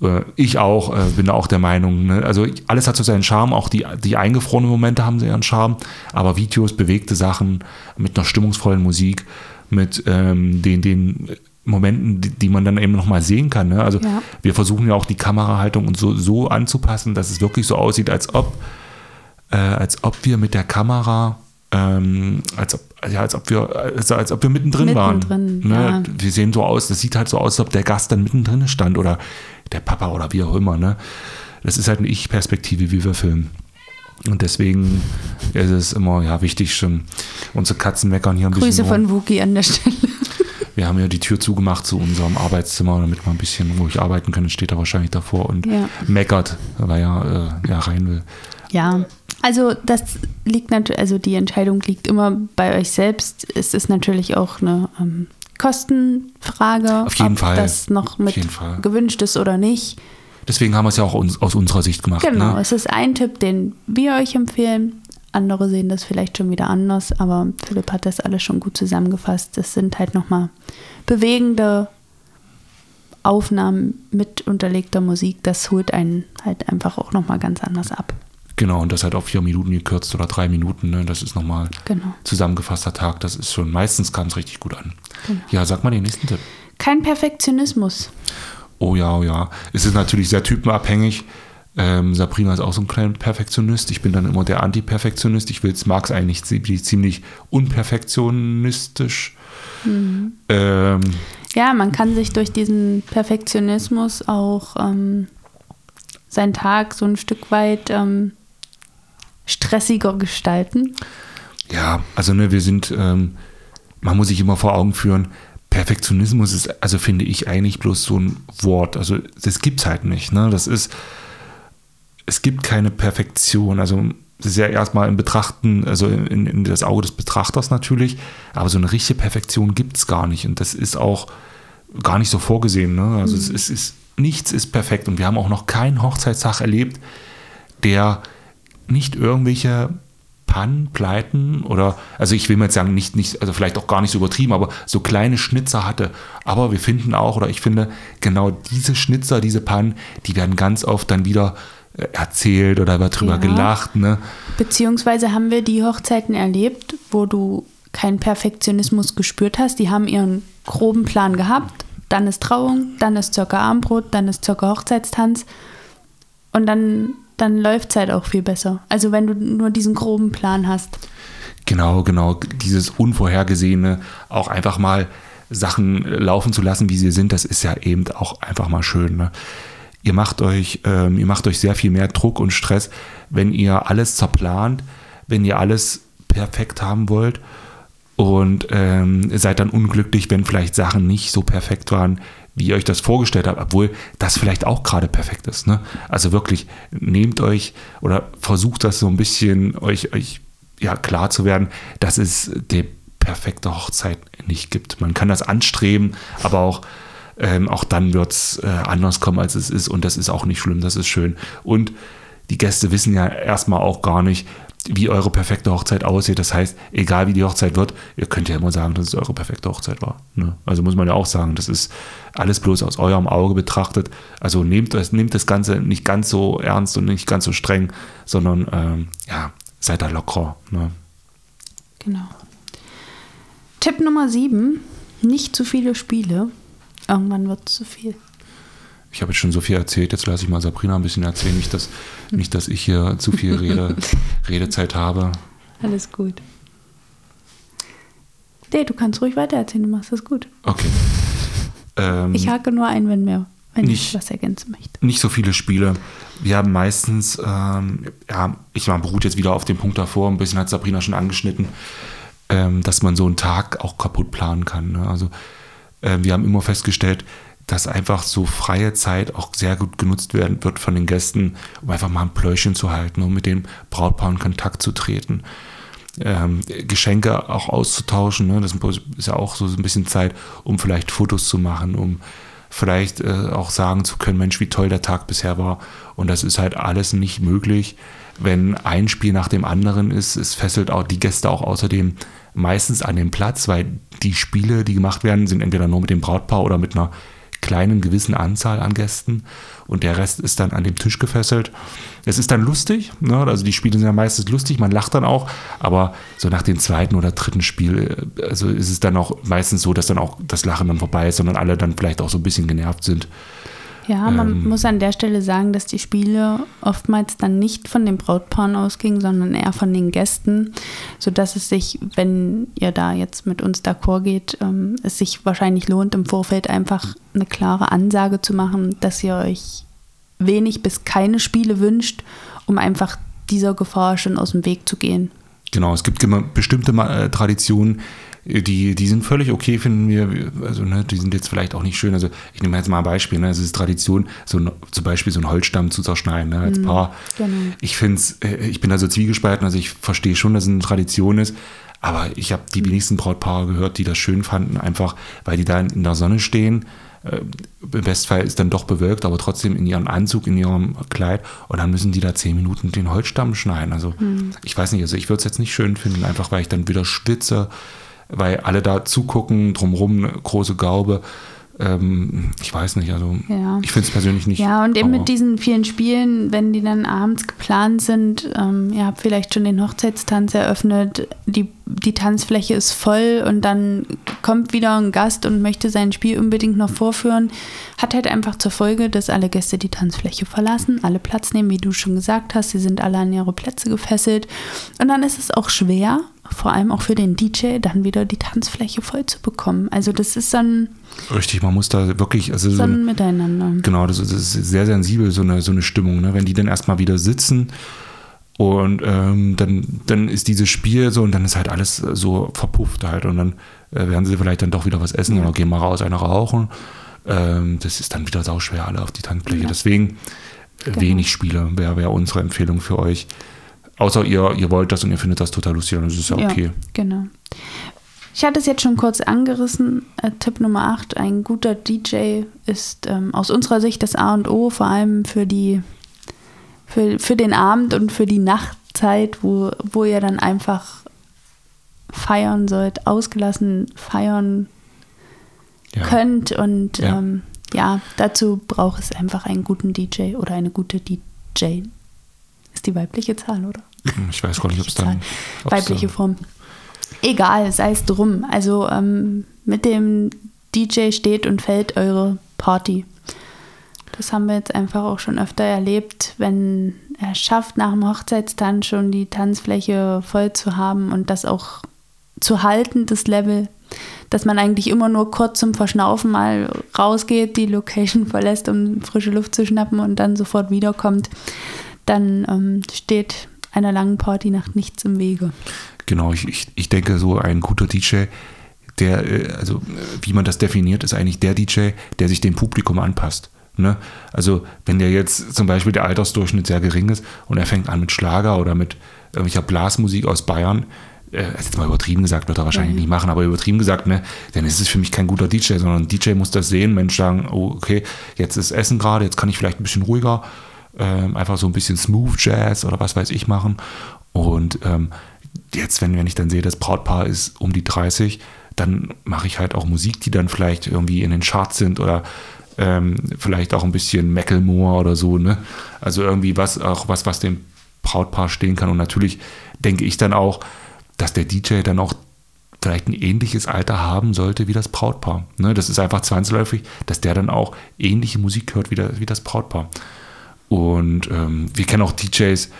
[0.00, 2.06] Äh, ich auch, äh, bin auch der Meinung.
[2.06, 2.25] Ne?
[2.25, 5.76] Also alles hat so seinen Charme, auch die, die eingefrorenen Momente haben ihren Charme,
[6.12, 7.62] aber Videos, bewegte Sachen
[7.97, 9.25] mit einer stimmungsvollen Musik,
[9.71, 11.30] mit ähm, den, den
[11.64, 13.69] Momenten, die, die, man dann eben nochmal sehen kann.
[13.69, 13.83] Ne?
[13.83, 14.23] Also ja.
[14.42, 18.11] wir versuchen ja auch die Kamerahaltung und so, so anzupassen, dass es wirklich so aussieht,
[18.11, 18.54] als ob,
[19.50, 21.38] äh, als ob wir mit der Kamera,
[21.71, 25.59] ähm, als, ob, ja, als, ob wir, also als ob wir mittendrin, mittendrin waren.
[25.61, 26.02] Ne?
[26.09, 26.14] Ja.
[26.19, 28.66] Wir sehen so aus, das sieht halt so aus, als ob der Gast dann mittendrin
[28.66, 29.19] stand oder
[29.71, 30.76] der Papa oder wie auch immer.
[30.76, 30.97] Ne?
[31.62, 33.50] Das ist halt eine Ich-Perspektive, wie wir filmen.
[34.28, 35.02] Und deswegen
[35.52, 37.02] ist es immer ja, wichtig, schon
[37.54, 38.85] unsere Katzen meckern hier ein Grüße bisschen.
[38.85, 39.97] Grüße von Wookie an der Stelle
[40.75, 44.33] wir haben ja die Tür zugemacht zu unserem Arbeitszimmer, damit wir ein bisschen ruhig arbeiten
[44.33, 44.49] können.
[44.49, 45.88] Steht er wahrscheinlich davor und ja.
[46.07, 48.23] meckert, weil er äh, ja rein will.
[48.71, 49.05] Ja,
[49.43, 50.02] also das
[50.45, 53.47] liegt natürlich, also die Entscheidung liegt immer bei euch selbst.
[53.55, 55.26] Es ist natürlich auch eine ähm,
[55.59, 57.57] Kostenfrage, Auf jeden ob Fall.
[57.57, 58.37] das noch mit
[58.81, 60.00] gewünscht ist oder nicht.
[60.49, 62.23] Deswegen haben wir es ja auch aus unserer Sicht gemacht.
[62.23, 62.61] Genau, ne?
[62.61, 65.01] es ist ein Tipp, den wir euch empfehlen.
[65.33, 69.57] Andere sehen das vielleicht schon wieder anders, aber Philipp hat das alles schon gut zusammengefasst.
[69.57, 70.51] Das sind halt nochmal
[71.07, 71.89] bewegende
[73.23, 75.43] Aufnahmen mit unterlegter Musik.
[75.43, 78.12] Das holt einen halt einfach auch nochmal ganz anders ab.
[78.57, 80.91] Genau, und das halt auf vier Minuten gekürzt oder drei Minuten.
[80.91, 81.05] Ne?
[81.05, 82.15] Das ist nochmal genau.
[82.25, 83.21] zusammengefasster Tag.
[83.21, 84.93] Das ist schon, meistens kam es richtig gut an.
[85.27, 85.41] Genau.
[85.51, 86.39] Ja, sag mal den nächsten Tipp.
[86.79, 88.11] Kein Perfektionismus.
[88.79, 89.51] Oh ja, oh ja.
[89.73, 91.25] Es ist natürlich sehr typenabhängig.
[91.76, 93.91] Ähm, Sabrina ist auch so ein kleiner Perfektionist.
[93.91, 95.50] Ich bin dann immer der Anti-Perfektionist.
[95.50, 99.37] Ich mag es eigentlich ziemlich, unperfektionistisch.
[99.85, 100.33] Mhm.
[100.49, 101.00] Ähm,
[101.55, 105.29] ja, man kann sich durch diesen Perfektionismus auch ähm,
[106.29, 108.33] seinen Tag so ein Stück weit ähm,
[109.47, 110.95] stressiger gestalten.
[111.71, 113.37] Ja, also ne, wir sind, ähm,
[114.00, 115.29] man muss sich immer vor Augen führen,
[115.71, 118.97] Perfektionismus ist, also finde ich eigentlich bloß so ein Wort.
[118.99, 120.31] Also das gibt es halt nicht.
[120.33, 120.50] Ne?
[120.50, 120.95] Das ist,
[122.26, 123.81] es gibt keine Perfektion.
[123.81, 124.02] Also
[124.38, 128.19] das ist ja erstmal im Betrachten, also in, in das Auge des Betrachters natürlich,
[128.55, 130.47] aber so eine richtige Perfektion gibt es gar nicht.
[130.47, 131.29] Und das ist auch
[132.02, 132.95] gar nicht so vorgesehen.
[132.95, 133.21] Ne?
[133.21, 133.41] Also mhm.
[133.41, 135.09] es, es ist, nichts ist perfekt.
[135.09, 137.00] Und wir haben auch noch keinen Hochzeitstag erlebt,
[137.83, 138.23] der
[138.88, 139.91] nicht irgendwelche
[140.47, 144.02] Pannen, Pleiten oder, also ich will mal jetzt sagen, nicht, nicht, also vielleicht auch gar
[144.02, 146.11] nicht so übertrieben, aber so kleine Schnitzer hatte.
[146.45, 149.95] Aber wir finden auch, oder ich finde, genau diese Schnitzer, diese Pannen,
[150.26, 151.55] die werden ganz oft dann wieder
[151.95, 153.39] erzählt oder wird drüber ja.
[153.39, 153.97] gelacht.
[153.97, 154.19] Ne?
[154.57, 159.79] Beziehungsweise haben wir die Hochzeiten erlebt, wo du keinen Perfektionismus gespürt hast.
[159.79, 161.85] Die haben ihren groben Plan gehabt.
[162.09, 165.47] Dann ist Trauung, dann ist circa Armbrot, dann ist circa Hochzeitstanz.
[166.53, 168.81] Und dann dann läuft es halt auch viel besser.
[168.89, 170.99] Also wenn du nur diesen groben Plan hast.
[171.67, 172.35] Genau, genau.
[172.35, 175.09] Dieses Unvorhergesehene, auch einfach mal
[175.51, 179.17] Sachen laufen zu lassen, wie sie sind, das ist ja eben auch einfach mal schön.
[179.17, 179.33] Ne?
[180.02, 182.90] Ihr macht euch, ähm, ihr macht euch sehr viel mehr Druck und Stress,
[183.30, 184.82] wenn ihr alles zerplant,
[185.26, 187.40] wenn ihr alles perfekt haben wollt
[188.16, 192.21] und ähm, seid dann unglücklich, wenn vielleicht Sachen nicht so perfekt waren,
[192.54, 195.66] wie ihr euch das vorgestellt habt, obwohl das vielleicht auch gerade perfekt ist.
[195.66, 195.80] Ne?
[196.09, 200.40] Also wirklich, nehmt euch oder versucht das so ein bisschen euch, euch
[200.80, 201.68] ja, klar zu werden,
[202.00, 202.85] dass es die
[203.18, 205.00] perfekte Hochzeit nicht gibt.
[205.00, 206.82] Man kann das anstreben, aber auch,
[207.39, 209.89] ähm, auch dann wird es äh, anders kommen, als es ist.
[209.89, 211.37] Und das ist auch nicht schlimm, das ist schön.
[211.65, 211.93] Und
[212.51, 214.47] die Gäste wissen ja erstmal auch gar nicht,
[214.89, 216.39] wie eure perfekte Hochzeit aussieht.
[216.39, 219.33] Das heißt, egal wie die Hochzeit wird, ihr könnt ja immer sagen, dass es eure
[219.33, 220.21] perfekte Hochzeit war.
[220.35, 220.56] Ne?
[220.67, 221.93] Also muss man ja auch sagen, das ist
[222.35, 224.11] alles bloß aus eurem Auge betrachtet.
[224.41, 227.93] Also nehmt das, nehmt das Ganze nicht ganz so ernst und nicht ganz so streng,
[228.25, 230.56] sondern ähm, ja, seid da locker.
[230.71, 230.91] Ne?
[232.00, 232.28] Genau.
[233.78, 234.80] Tipp Nummer 7,
[235.23, 236.49] nicht zu viele Spiele.
[237.08, 238.15] Irgendwann wird es zu viel
[239.12, 241.54] ich habe jetzt schon so viel erzählt, jetzt lasse ich mal Sabrina ein bisschen erzählen,
[241.54, 241.91] nicht, dass,
[242.30, 243.95] nicht, dass ich hier zu viel Rede,
[244.49, 245.32] Redezeit habe.
[245.82, 246.41] Alles gut.
[248.73, 250.49] Nee, du kannst ruhig weiter erzählen, du machst das gut.
[250.62, 250.88] Okay.
[251.97, 255.04] Ähm, ich hake nur ein, wenn, mehr, wenn nicht, ich was ergänzen möchte.
[255.04, 255.93] Nicht so viele Spiele.
[256.41, 260.38] Wir haben meistens, ähm, ja, ich meine, beruht jetzt wieder auf dem Punkt davor, ein
[260.38, 261.69] bisschen hat Sabrina schon angeschnitten,
[262.49, 264.93] ähm, dass man so einen Tag auch kaputt planen kann.
[264.93, 265.06] Ne?
[265.06, 265.28] Also
[266.02, 267.25] wir haben immer festgestellt,
[267.67, 271.91] dass einfach so freie Zeit auch sehr gut genutzt werden wird von den Gästen, um
[271.91, 275.43] einfach mal ein Pläuschen zu halten, um mit dem Brautpaar in Kontakt zu treten.
[276.21, 278.49] Ähm, Geschenke auch auszutauschen.
[278.49, 278.60] Ne?
[278.60, 278.75] Das
[279.17, 280.34] ist ja auch so ein bisschen Zeit,
[280.65, 282.21] um vielleicht Fotos zu machen, um
[282.69, 285.78] vielleicht äh, auch sagen zu können, Mensch, wie toll der Tag bisher war.
[286.17, 287.97] Und das ist halt alles nicht möglich,
[288.38, 290.36] wenn ein Spiel nach dem anderen ist.
[290.36, 292.17] Es fesselt auch die Gäste auch außerdem
[292.54, 293.86] meistens an den Platz, weil
[294.23, 297.10] die Spiele, die gemacht werden, sind entweder nur mit dem Brautpaar oder mit einer
[297.62, 299.45] kleinen gewissen Anzahl an Gästen
[299.86, 301.71] und der Rest ist dann an dem Tisch gefesselt.
[302.25, 303.36] Es ist dann lustig, ne?
[303.36, 306.78] also die Spiele sind ja meistens lustig, man lacht dann auch, aber so nach dem
[306.78, 310.38] zweiten oder dritten Spiel, äh, also ist es dann auch meistens so, dass dann auch
[310.47, 313.28] das Lachen dann vorbei ist, sondern alle dann vielleicht auch so ein bisschen genervt sind.
[314.08, 318.04] Ja, man ähm, muss an der Stelle sagen, dass die Spiele oftmals dann nicht von
[318.04, 320.73] den Brautpaaren ausgingen, sondern eher von den Gästen,
[321.19, 325.88] sodass es sich, wenn ihr da jetzt mit uns d'accord geht, ähm, es sich wahrscheinlich
[325.88, 329.84] lohnt, im Vorfeld einfach eine klare Ansage zu machen, dass ihr euch
[330.38, 332.25] wenig bis keine Spiele wünscht,
[332.67, 333.19] um einfach
[333.50, 335.30] dieser Gefahr schon aus dem Weg zu gehen.
[335.71, 338.00] Genau, es gibt bestimmte äh, Traditionen,
[338.45, 340.50] die, die sind völlig okay, finden wir.
[340.67, 342.13] Also, ne, die sind jetzt vielleicht auch nicht schön.
[342.13, 343.39] Also, ich nehme jetzt mal ein Beispiel.
[343.39, 346.78] Ne, es ist Tradition, so ein, zum Beispiel so einen Holzstamm zu zerschneiden ne, als
[346.78, 347.15] mhm, Paar.
[347.39, 347.52] Genau.
[347.81, 349.65] Ich finde es, äh, ich bin da so zwiegespalten.
[349.65, 351.55] Also, ich verstehe schon, dass es eine Tradition ist.
[352.00, 352.87] Aber ich habe die mhm.
[352.87, 356.87] wenigsten Brautpaare gehört, die das schön fanden, einfach weil die da in der Sonne stehen.
[357.23, 357.43] Äh,
[357.81, 361.43] Im Bestfall ist dann doch bewölkt, aber trotzdem in ihrem Anzug, in ihrem Kleid.
[361.69, 363.93] Und dann müssen die da zehn Minuten den Holzstamm schneiden.
[363.93, 364.50] Also, hm.
[364.65, 366.89] ich weiß nicht, also ich würde es jetzt nicht schön finden, einfach weil ich dann
[366.89, 367.69] wieder schwitze
[368.32, 371.23] weil alle da zugucken, drumherum eine große Gaube.
[371.78, 373.78] Ähm, ich weiß nicht, also ja.
[373.82, 374.58] ich finde es persönlich nicht.
[374.58, 379.06] Ja, und eben mit diesen vielen Spielen, wenn die dann abends geplant sind, ähm, ihr
[379.06, 384.06] habt vielleicht schon den Hochzeitstanz eröffnet, die die Tanzfläche ist voll und dann
[384.40, 387.50] kommt wieder ein Gast und möchte sein Spiel unbedingt noch vorführen,
[387.99, 391.78] hat halt einfach zur Folge, dass alle Gäste die Tanzfläche verlassen, alle Platz nehmen, wie
[391.78, 394.47] du schon gesagt hast, sie sind alle an ihre Plätze gefesselt
[395.00, 396.21] und dann ist es auch schwer,
[396.54, 399.88] vor allem auch für den DJ, dann wieder die Tanzfläche voll zu bekommen.
[399.91, 400.88] Also das ist dann
[401.34, 403.82] Richtig, man muss da wirklich, also so ein ein, Miteinander.
[403.82, 406.32] genau, das ist, das ist sehr sensibel, so eine, so eine Stimmung, ne?
[406.34, 407.69] wenn die dann erstmal wieder sitzen
[408.58, 413.04] und ähm, dann, dann ist dieses Spiel so und dann ist halt alles so verpufft
[413.04, 413.52] halt und dann
[413.93, 415.43] äh, werden sie vielleicht dann doch wieder was essen Ja.
[415.43, 416.69] oder gehen mal raus, eine rauchen.
[417.26, 419.62] Ähm, das ist dann wieder sauschwer, alle auf die Tanzfläche.
[419.62, 419.69] Ja.
[419.69, 420.15] Deswegen äh,
[420.84, 421.00] Genau.
[421.00, 423.26] wenig Spiele wäre wär unsere Empfehlung für euch.
[424.02, 426.36] Außer ihr, ihr wollt das und ihr findet das total lustig, dann ist es ja
[426.36, 426.71] okay.
[426.93, 427.25] genau.
[428.34, 430.06] Ich hatte es jetzt schon kurz angerissen.
[430.23, 434.49] Äh, Tipp Nummer 8, ein guter DJ ist ähm, aus unserer Sicht das A und
[434.49, 435.82] O, vor allem für die
[436.86, 441.02] für, für den Abend und für die Nachtzeit, wo, wo ihr dann einfach
[442.10, 444.67] feiern sollt, ausgelassen feiern
[445.95, 446.02] Ja.
[446.06, 446.52] könnt.
[446.52, 447.19] Und Ja.
[447.19, 451.82] ähm, ja, dazu braucht es einfach einen guten DJ oder eine gute DJ.
[452.75, 453.82] Ist die weibliche Zahl, oder?
[454.30, 455.21] Ich weiß gar nicht, ob es dann.
[455.65, 456.36] Weibliche dann- Form.
[457.23, 458.45] Egal, sei es drum.
[458.50, 460.30] Also ähm, mit dem
[460.75, 463.04] DJ steht und fällt eure Party.
[464.17, 468.86] Das haben wir jetzt einfach auch schon öfter erlebt, wenn er schafft, nach dem Hochzeitstanz
[468.86, 471.82] schon die Tanzfläche voll zu haben und das auch
[472.41, 473.69] zu halten, das Level,
[474.28, 479.30] dass man eigentlich immer nur kurz zum Verschnaufen mal rausgeht, die Location verlässt, um frische
[479.30, 481.30] Luft zu schnappen und dann sofort wiederkommt,
[482.04, 485.52] dann ähm, steht einer langen Partynacht nichts im Wege.
[486.06, 488.25] Genau, ich, ich, ich denke, so ein guter DJ,
[488.99, 489.80] der, äh, also
[490.21, 493.50] wie man das definiert, ist eigentlich der DJ, der sich dem Publikum anpasst.
[493.76, 493.97] Ne?
[494.32, 498.00] Also wenn der jetzt zum Beispiel der Altersdurchschnitt sehr gering ist und er fängt an
[498.00, 498.97] mit Schlager oder mit
[499.32, 500.85] irgendwelcher Blasmusik aus Bayern,
[501.32, 503.00] äh, jetzt mal übertrieben gesagt, wird er wahrscheinlich Mhm.
[503.00, 506.02] nicht machen, aber übertrieben gesagt, ne, dann ist es für mich kein guter DJ, sondern
[506.02, 508.02] ein DJ muss das sehen, Mensch sagen, oh, okay,
[508.37, 510.43] jetzt ist Essen gerade, jetzt kann ich vielleicht ein bisschen ruhiger,
[510.99, 513.76] ähm, einfach so ein bisschen Smooth Jazz oder was weiß ich machen.
[514.33, 515.11] Und ähm,
[515.75, 518.41] jetzt, wenn, wenn ich dann sehe, das Brautpaar ist um die 30,
[518.76, 522.23] dann mache ich halt auch Musik, die dann vielleicht irgendwie in den Charts sind oder
[522.78, 525.59] ähm, vielleicht auch ein bisschen Macklemore oder so, ne?
[526.00, 527.61] Also irgendwie was, auch was, was dem
[528.02, 528.89] Brautpaar stehen kann.
[528.89, 529.39] Und natürlich
[529.78, 530.61] denke ich dann auch,
[531.19, 532.15] dass der DJ dann auch
[532.83, 535.47] vielleicht ein ähnliches Alter haben sollte wie das Brautpaar.
[535.57, 535.73] Ne?
[535.73, 539.41] Das ist einfach zwangsläufig, dass der dann auch ähnliche Musik hört wie, der, wie das
[539.41, 539.89] Brautpaar.
[540.73, 542.71] Und ähm, wir kennen auch DJs,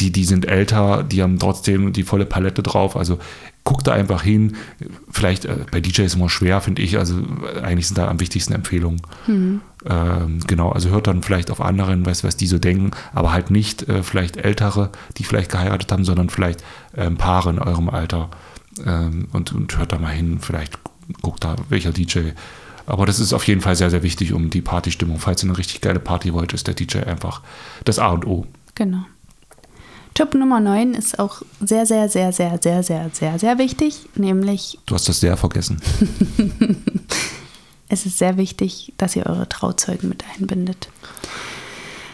[0.00, 2.94] die, die sind älter, die haben trotzdem die volle Palette drauf.
[2.94, 3.18] Also
[3.64, 4.56] guck da einfach hin.
[5.10, 6.98] Vielleicht äh, bei DJs immer schwer, finde ich.
[6.98, 7.14] Also
[7.62, 9.00] eigentlich sind da am wichtigsten Empfehlungen.
[9.88, 13.50] Ähm, genau, also hört dann vielleicht auf anderen, weiß, was die so denken, aber halt
[13.50, 16.62] nicht äh, vielleicht Ältere, die vielleicht geheiratet haben, sondern vielleicht
[16.98, 18.28] ähm, Paare in eurem Alter.
[18.84, 20.78] Ähm, und, und hört da mal hin, vielleicht
[21.22, 22.32] guckt da, welcher DJ.
[22.88, 25.18] Aber das ist auf jeden Fall sehr, sehr wichtig um die Partystimmung.
[25.18, 27.42] Falls ihr eine richtig geile Party wollt, ist der DJ einfach
[27.84, 28.46] das A und O.
[28.74, 29.04] Genau.
[30.14, 34.78] Tipp Nummer 9 ist auch sehr, sehr, sehr, sehr, sehr, sehr, sehr, sehr wichtig, nämlich
[34.86, 35.82] Du hast das sehr vergessen.
[37.90, 40.88] es ist sehr wichtig, dass ihr eure Trauzeugen mit einbindet.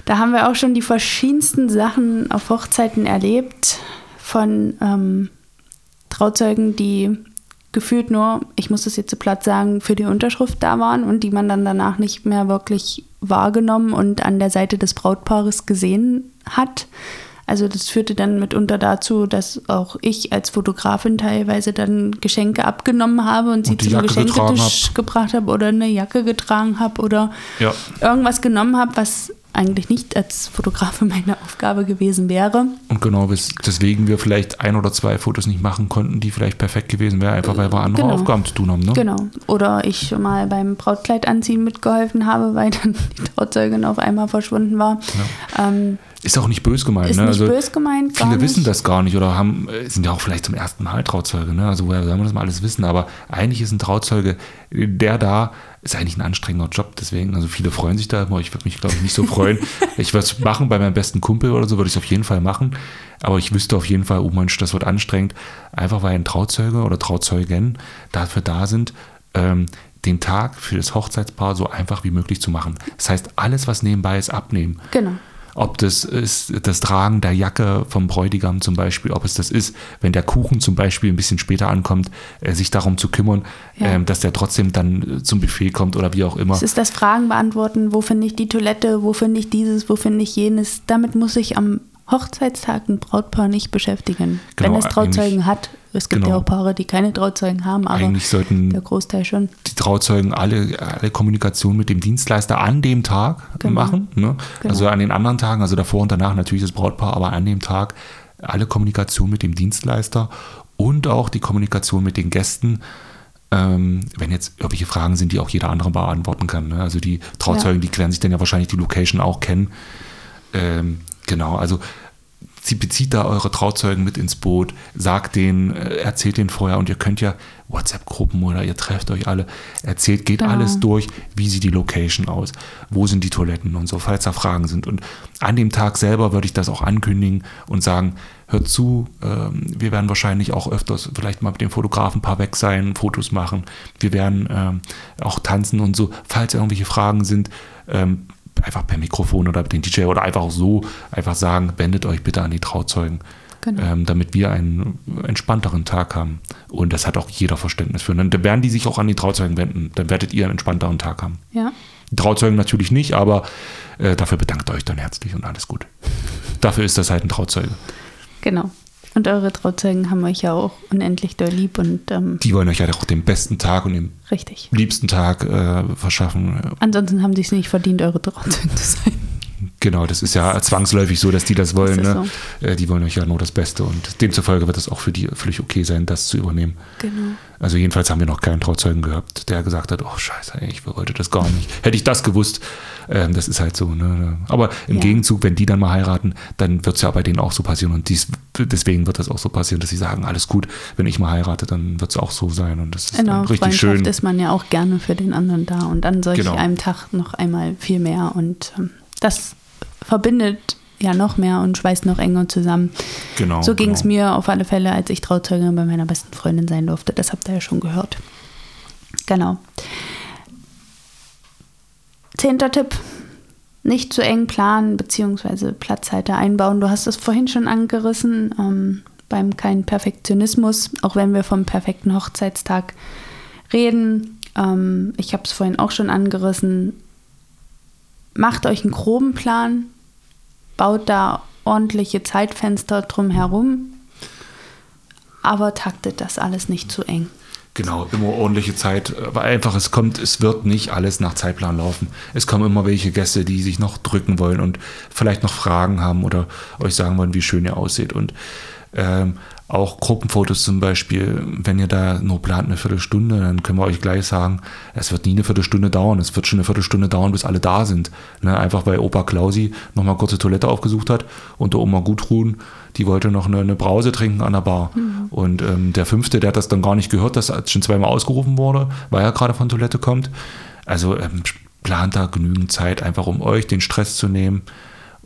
[0.07, 3.79] Da haben wir auch schon die verschiedensten Sachen auf Hochzeiten erlebt,
[4.19, 5.31] von ähm,
[6.11, 7.17] Trauzeugen, die
[7.75, 11.21] gefühlt nur, ich muss das jetzt zu platt sagen, für die Unterschrift da waren und
[11.21, 16.33] die man dann danach nicht mehr wirklich wahrgenommen und an der Seite des Brautpaares gesehen
[16.49, 16.87] hat.
[17.47, 23.27] Also das führte dann mitunter dazu, dass auch ich als Fotografin teilweise dann Geschenke abgenommen
[23.27, 27.31] habe und sie Und die zum Geschenketisch gebracht habe oder eine Jacke getragen habe oder
[27.59, 27.75] Ja.
[28.01, 32.67] irgendwas genommen habe, was eigentlich nicht als Fotografin meine Aufgabe gewesen wäre.
[32.89, 33.29] Und genau
[33.67, 37.35] deswegen wir vielleicht ein oder zwei Fotos nicht machen konnten, die vielleicht perfekt gewesen wären,
[37.35, 38.15] einfach weil wir andere Genau.
[38.15, 38.81] Aufgaben zu tun haben.
[38.81, 38.93] Ne?
[38.93, 39.17] Genau.
[39.47, 44.79] Oder ich mal beim Brautkleid anziehen mitgeholfen habe, weil dann die Trauzeugin auf einmal verschwunden
[44.79, 45.01] war.
[45.59, 47.11] Ähm, Ist auch nicht bös gemeint.
[47.11, 47.25] ist ne?
[47.25, 48.17] nicht also bös gemeint.
[48.17, 48.41] Viele nicht.
[48.41, 51.53] wissen das gar nicht oder haben, äh, sind ja auch vielleicht zum ersten Mal Trauzeuge.
[51.53, 51.69] Ne?
[51.69, 52.85] Also woher soll man das mal alles wissen?
[52.85, 54.37] Aber eigentlich ist ein Trauzeuge,
[54.73, 56.97] der da ist eigentlich ein anstrengender Job.
[56.97, 58.41] Deswegen, also viele freuen sich da immer.
[58.41, 59.59] Ich würde mich, glaube ich, nicht so freuen.
[59.99, 62.25] ich würde es machen bei meinem besten Kumpel oder so, würde ich es auf jeden
[62.25, 62.75] Fall machen.
[63.21, 65.35] Aber ich wüsste auf jeden Fall, oh Mensch, das wird anstrengend.
[65.73, 67.77] Einfach weil ein Trauzeuge oder Trauzeugen
[68.13, 68.95] dafür da sind,
[69.35, 69.67] ähm,
[70.07, 72.77] den Tag für das Hochzeitspaar so einfach wie möglich zu machen.
[72.97, 74.81] Das heißt, alles, was nebenbei ist, abnehmen.
[74.91, 75.13] Genau.
[75.55, 79.75] Ob das ist das Tragen der Jacke vom Bräutigam zum Beispiel, ob es das ist,
[80.01, 83.43] wenn der Kuchen zum Beispiel ein bisschen später ankommt, äh, sich darum zu kümmern,
[83.77, 83.87] Ja.
[83.89, 86.55] ähm, dass der trotzdem dann äh, zum Buffet kommt oder wie auch immer.
[86.55, 89.97] Es ist das Fragen beantworten, wo finde ich die Toilette, wo finde ich dieses, wo
[89.97, 90.83] finde ich jenes.
[90.87, 94.41] Damit muss ich am Hochzeitstag ein Brautpaar nicht beschäftigen.
[94.57, 95.71] Genau, Wenn es Trauzeugen hat.
[95.93, 96.37] Es gibt genau.
[96.37, 99.49] ja auch Paare, die keine Trauzeugen haben, aber Eigentlich sollten der Großteil schon.
[99.69, 103.75] die Trauzeugen alle, alle Kommunikation mit dem Dienstleister an dem Tag Genau.
[103.75, 104.09] machen.
[104.17, 104.37] Ne?
[104.61, 104.73] Genau.
[104.73, 107.61] Also an den anderen Tagen, also davor und danach natürlich das Brautpaar, aber an dem
[107.61, 107.95] Tag
[108.43, 110.29] alle Kommunikation mit dem Dienstleister
[110.77, 112.81] und auch die Kommunikation mit den Gästen.
[113.53, 116.69] Ähm, wenn jetzt irgendwelche Fragen sind, die auch jeder andere beantworten kann.
[116.69, 116.81] Ne?
[116.81, 119.71] Also die Trauzeugen, die werden sich dann ja wahrscheinlich die Location auch kennen.
[120.53, 121.81] Ähm, genau, also
[122.65, 126.89] sie bezieht da eure Trauzeugen mit ins Boot, sagt denen, äh, erzählt denen vorher und
[126.89, 127.35] ihr könnt ja
[127.69, 129.47] WhatsApp-Gruppen oder ihr trefft euch alle,
[129.83, 130.53] erzählt, geht Genau.
[130.53, 132.53] alles durch, wie sieht die Location aus,
[132.89, 134.87] wo sind die Toiletten und so, falls da Fragen sind.
[134.87, 135.03] Und
[135.41, 138.15] an dem Tag selber würde ich das auch ankündigen und sagen,
[138.49, 142.39] hört zu, ähm, wir werden wahrscheinlich auch öfters vielleicht mal mit dem Fotografen ein paar
[142.39, 143.65] weg sein, Fotos machen,
[144.01, 144.81] wir werden ähm,
[145.21, 147.51] auch tanzen und so, falls irgendwelche Fragen sind,
[147.89, 148.27] ähm,
[148.65, 152.51] einfach per Mikrofon oder den DJ oder einfach so einfach sagen, wendet euch bitte an
[152.51, 153.21] die Trauzeugen,
[153.61, 153.83] Genau.
[153.83, 156.41] ähm, damit wir einen entspannteren Tag haben.
[156.69, 158.13] Und das hat auch jeder Verständnis für.
[158.13, 159.91] Und dann werden die sich auch an die Trauzeugen wenden.
[159.95, 161.39] Dann werdet ihr einen entspannteren Tag haben.
[161.53, 161.73] Ja.
[162.11, 163.45] Die Trauzeugen natürlich nicht, aber
[163.99, 165.87] äh, dafür bedankt euch dann herzlich und alles gut.
[166.61, 167.71] Dafür ist das halt ein Trauzeuge.
[168.43, 168.71] Genau.
[169.15, 172.79] Und eure Trauzeugen haben euch ja auch unendlich doll lieb und ähm, Die wollen euch
[172.79, 174.69] ja auch den besten Tag und den richtig.
[174.73, 176.73] liebsten Tag äh, verschaffen.
[176.81, 179.13] Ansonsten haben sie es nicht verdient, eure Trauzeugen zu sein.
[179.85, 182.03] Genau, das ist ja zwangsläufig so, dass die das wollen.
[182.03, 182.27] Das ne?
[182.63, 185.29] Äh, Die wollen euch ja nur das Beste und demzufolge wird es auch für die
[185.35, 186.79] völlig okay sein, das zu übernehmen.
[187.01, 187.33] Genau.
[187.61, 190.87] Also jedenfalls haben wir noch keinen Trauzeugen gehabt, der gesagt hat, oh scheiße, ey, ich
[190.87, 191.69] wollte das gar nicht.
[191.83, 192.61] Hätte ich das gewusst,
[193.11, 193.87] ähm, das ist halt so.
[193.95, 194.39] Ne?
[194.49, 195.03] Aber im Ja.
[195.03, 197.93] Gegenzug, wenn die dann mal heiraten, dann wird es ja bei denen auch so passieren
[197.93, 200.67] und dies, deswegen wird das auch so passieren, dass sie sagen, alles gut,
[200.97, 203.45] wenn ich mal heirate, dann wird es auch so sein und das ist Genau, dann
[203.47, 204.03] richtig schön.
[204.07, 206.55] ist man ja auch gerne für den anderen da und an solch Genau.
[206.57, 208.89] einem Tag noch einmal viel mehr und ähm,
[209.21, 209.55] das
[210.05, 212.91] verbindet ja noch mehr und schweißt noch enger zusammen.
[213.37, 214.15] Genau, so ging es genau.
[214.15, 217.13] mir auf alle Fälle, als ich Trauzeugin bei meiner besten Freundin sein durfte.
[217.13, 218.17] Das habt ihr ja schon gehört.
[219.27, 219.59] Genau.
[222.37, 222.95] Zehnter Tipp.
[223.83, 225.73] Nicht zu eng planen bzw.
[225.73, 226.81] Platzhalter einbauen.
[226.81, 232.15] Du hast es vorhin schon angerissen, ähm, beim kein Perfektionismus, auch wenn wir vom perfekten
[232.15, 232.95] Hochzeitstag
[233.75, 234.41] reden.
[234.57, 236.95] Ähm, ich habe es vorhin auch schon angerissen.
[238.37, 239.85] Macht euch einen groben Plan,
[240.77, 243.93] baut da ordentliche Zeitfenster drum herum,
[245.43, 247.31] aber taktet das alles nicht zu eng.
[247.77, 252.07] Genau, immer ordentliche Zeit, aber einfach, es kommt, es wird nicht alles nach Zeitplan laufen.
[252.33, 254.79] Es kommen immer welche Gäste, die sich noch drücken wollen und
[255.11, 256.47] vielleicht noch Fragen haben oder
[256.79, 258.13] euch sagen wollen, wie schön ihr aussieht.
[258.13, 258.33] Und
[258.95, 259.35] ähm,
[259.67, 264.01] auch Gruppenfotos zum Beispiel, wenn ihr da nur plant eine Viertelstunde, dann können wir euch
[264.01, 264.61] gleich sagen,
[264.95, 266.19] es wird nie eine Viertelstunde dauern.
[266.19, 268.11] Es wird schon eine Viertelstunde dauern, bis alle da sind.
[268.43, 268.57] Ne?
[268.57, 271.25] Einfach weil Opa Klausi nochmal kurze Toilette aufgesucht hat
[271.57, 272.59] und der Oma Gudrun,
[272.97, 274.91] die wollte noch eine, eine Brause trinken an der Bar.
[275.31, 278.11] Und ähm, der Fünfte, der hat das dann gar nicht gehört, dass als schon zweimal
[278.11, 280.31] ausgerufen wurde, weil er gerade von Toilette kommt.
[280.85, 281.43] Also ähm,
[281.83, 284.63] plant da genügend Zeit, einfach um euch den Stress zu nehmen.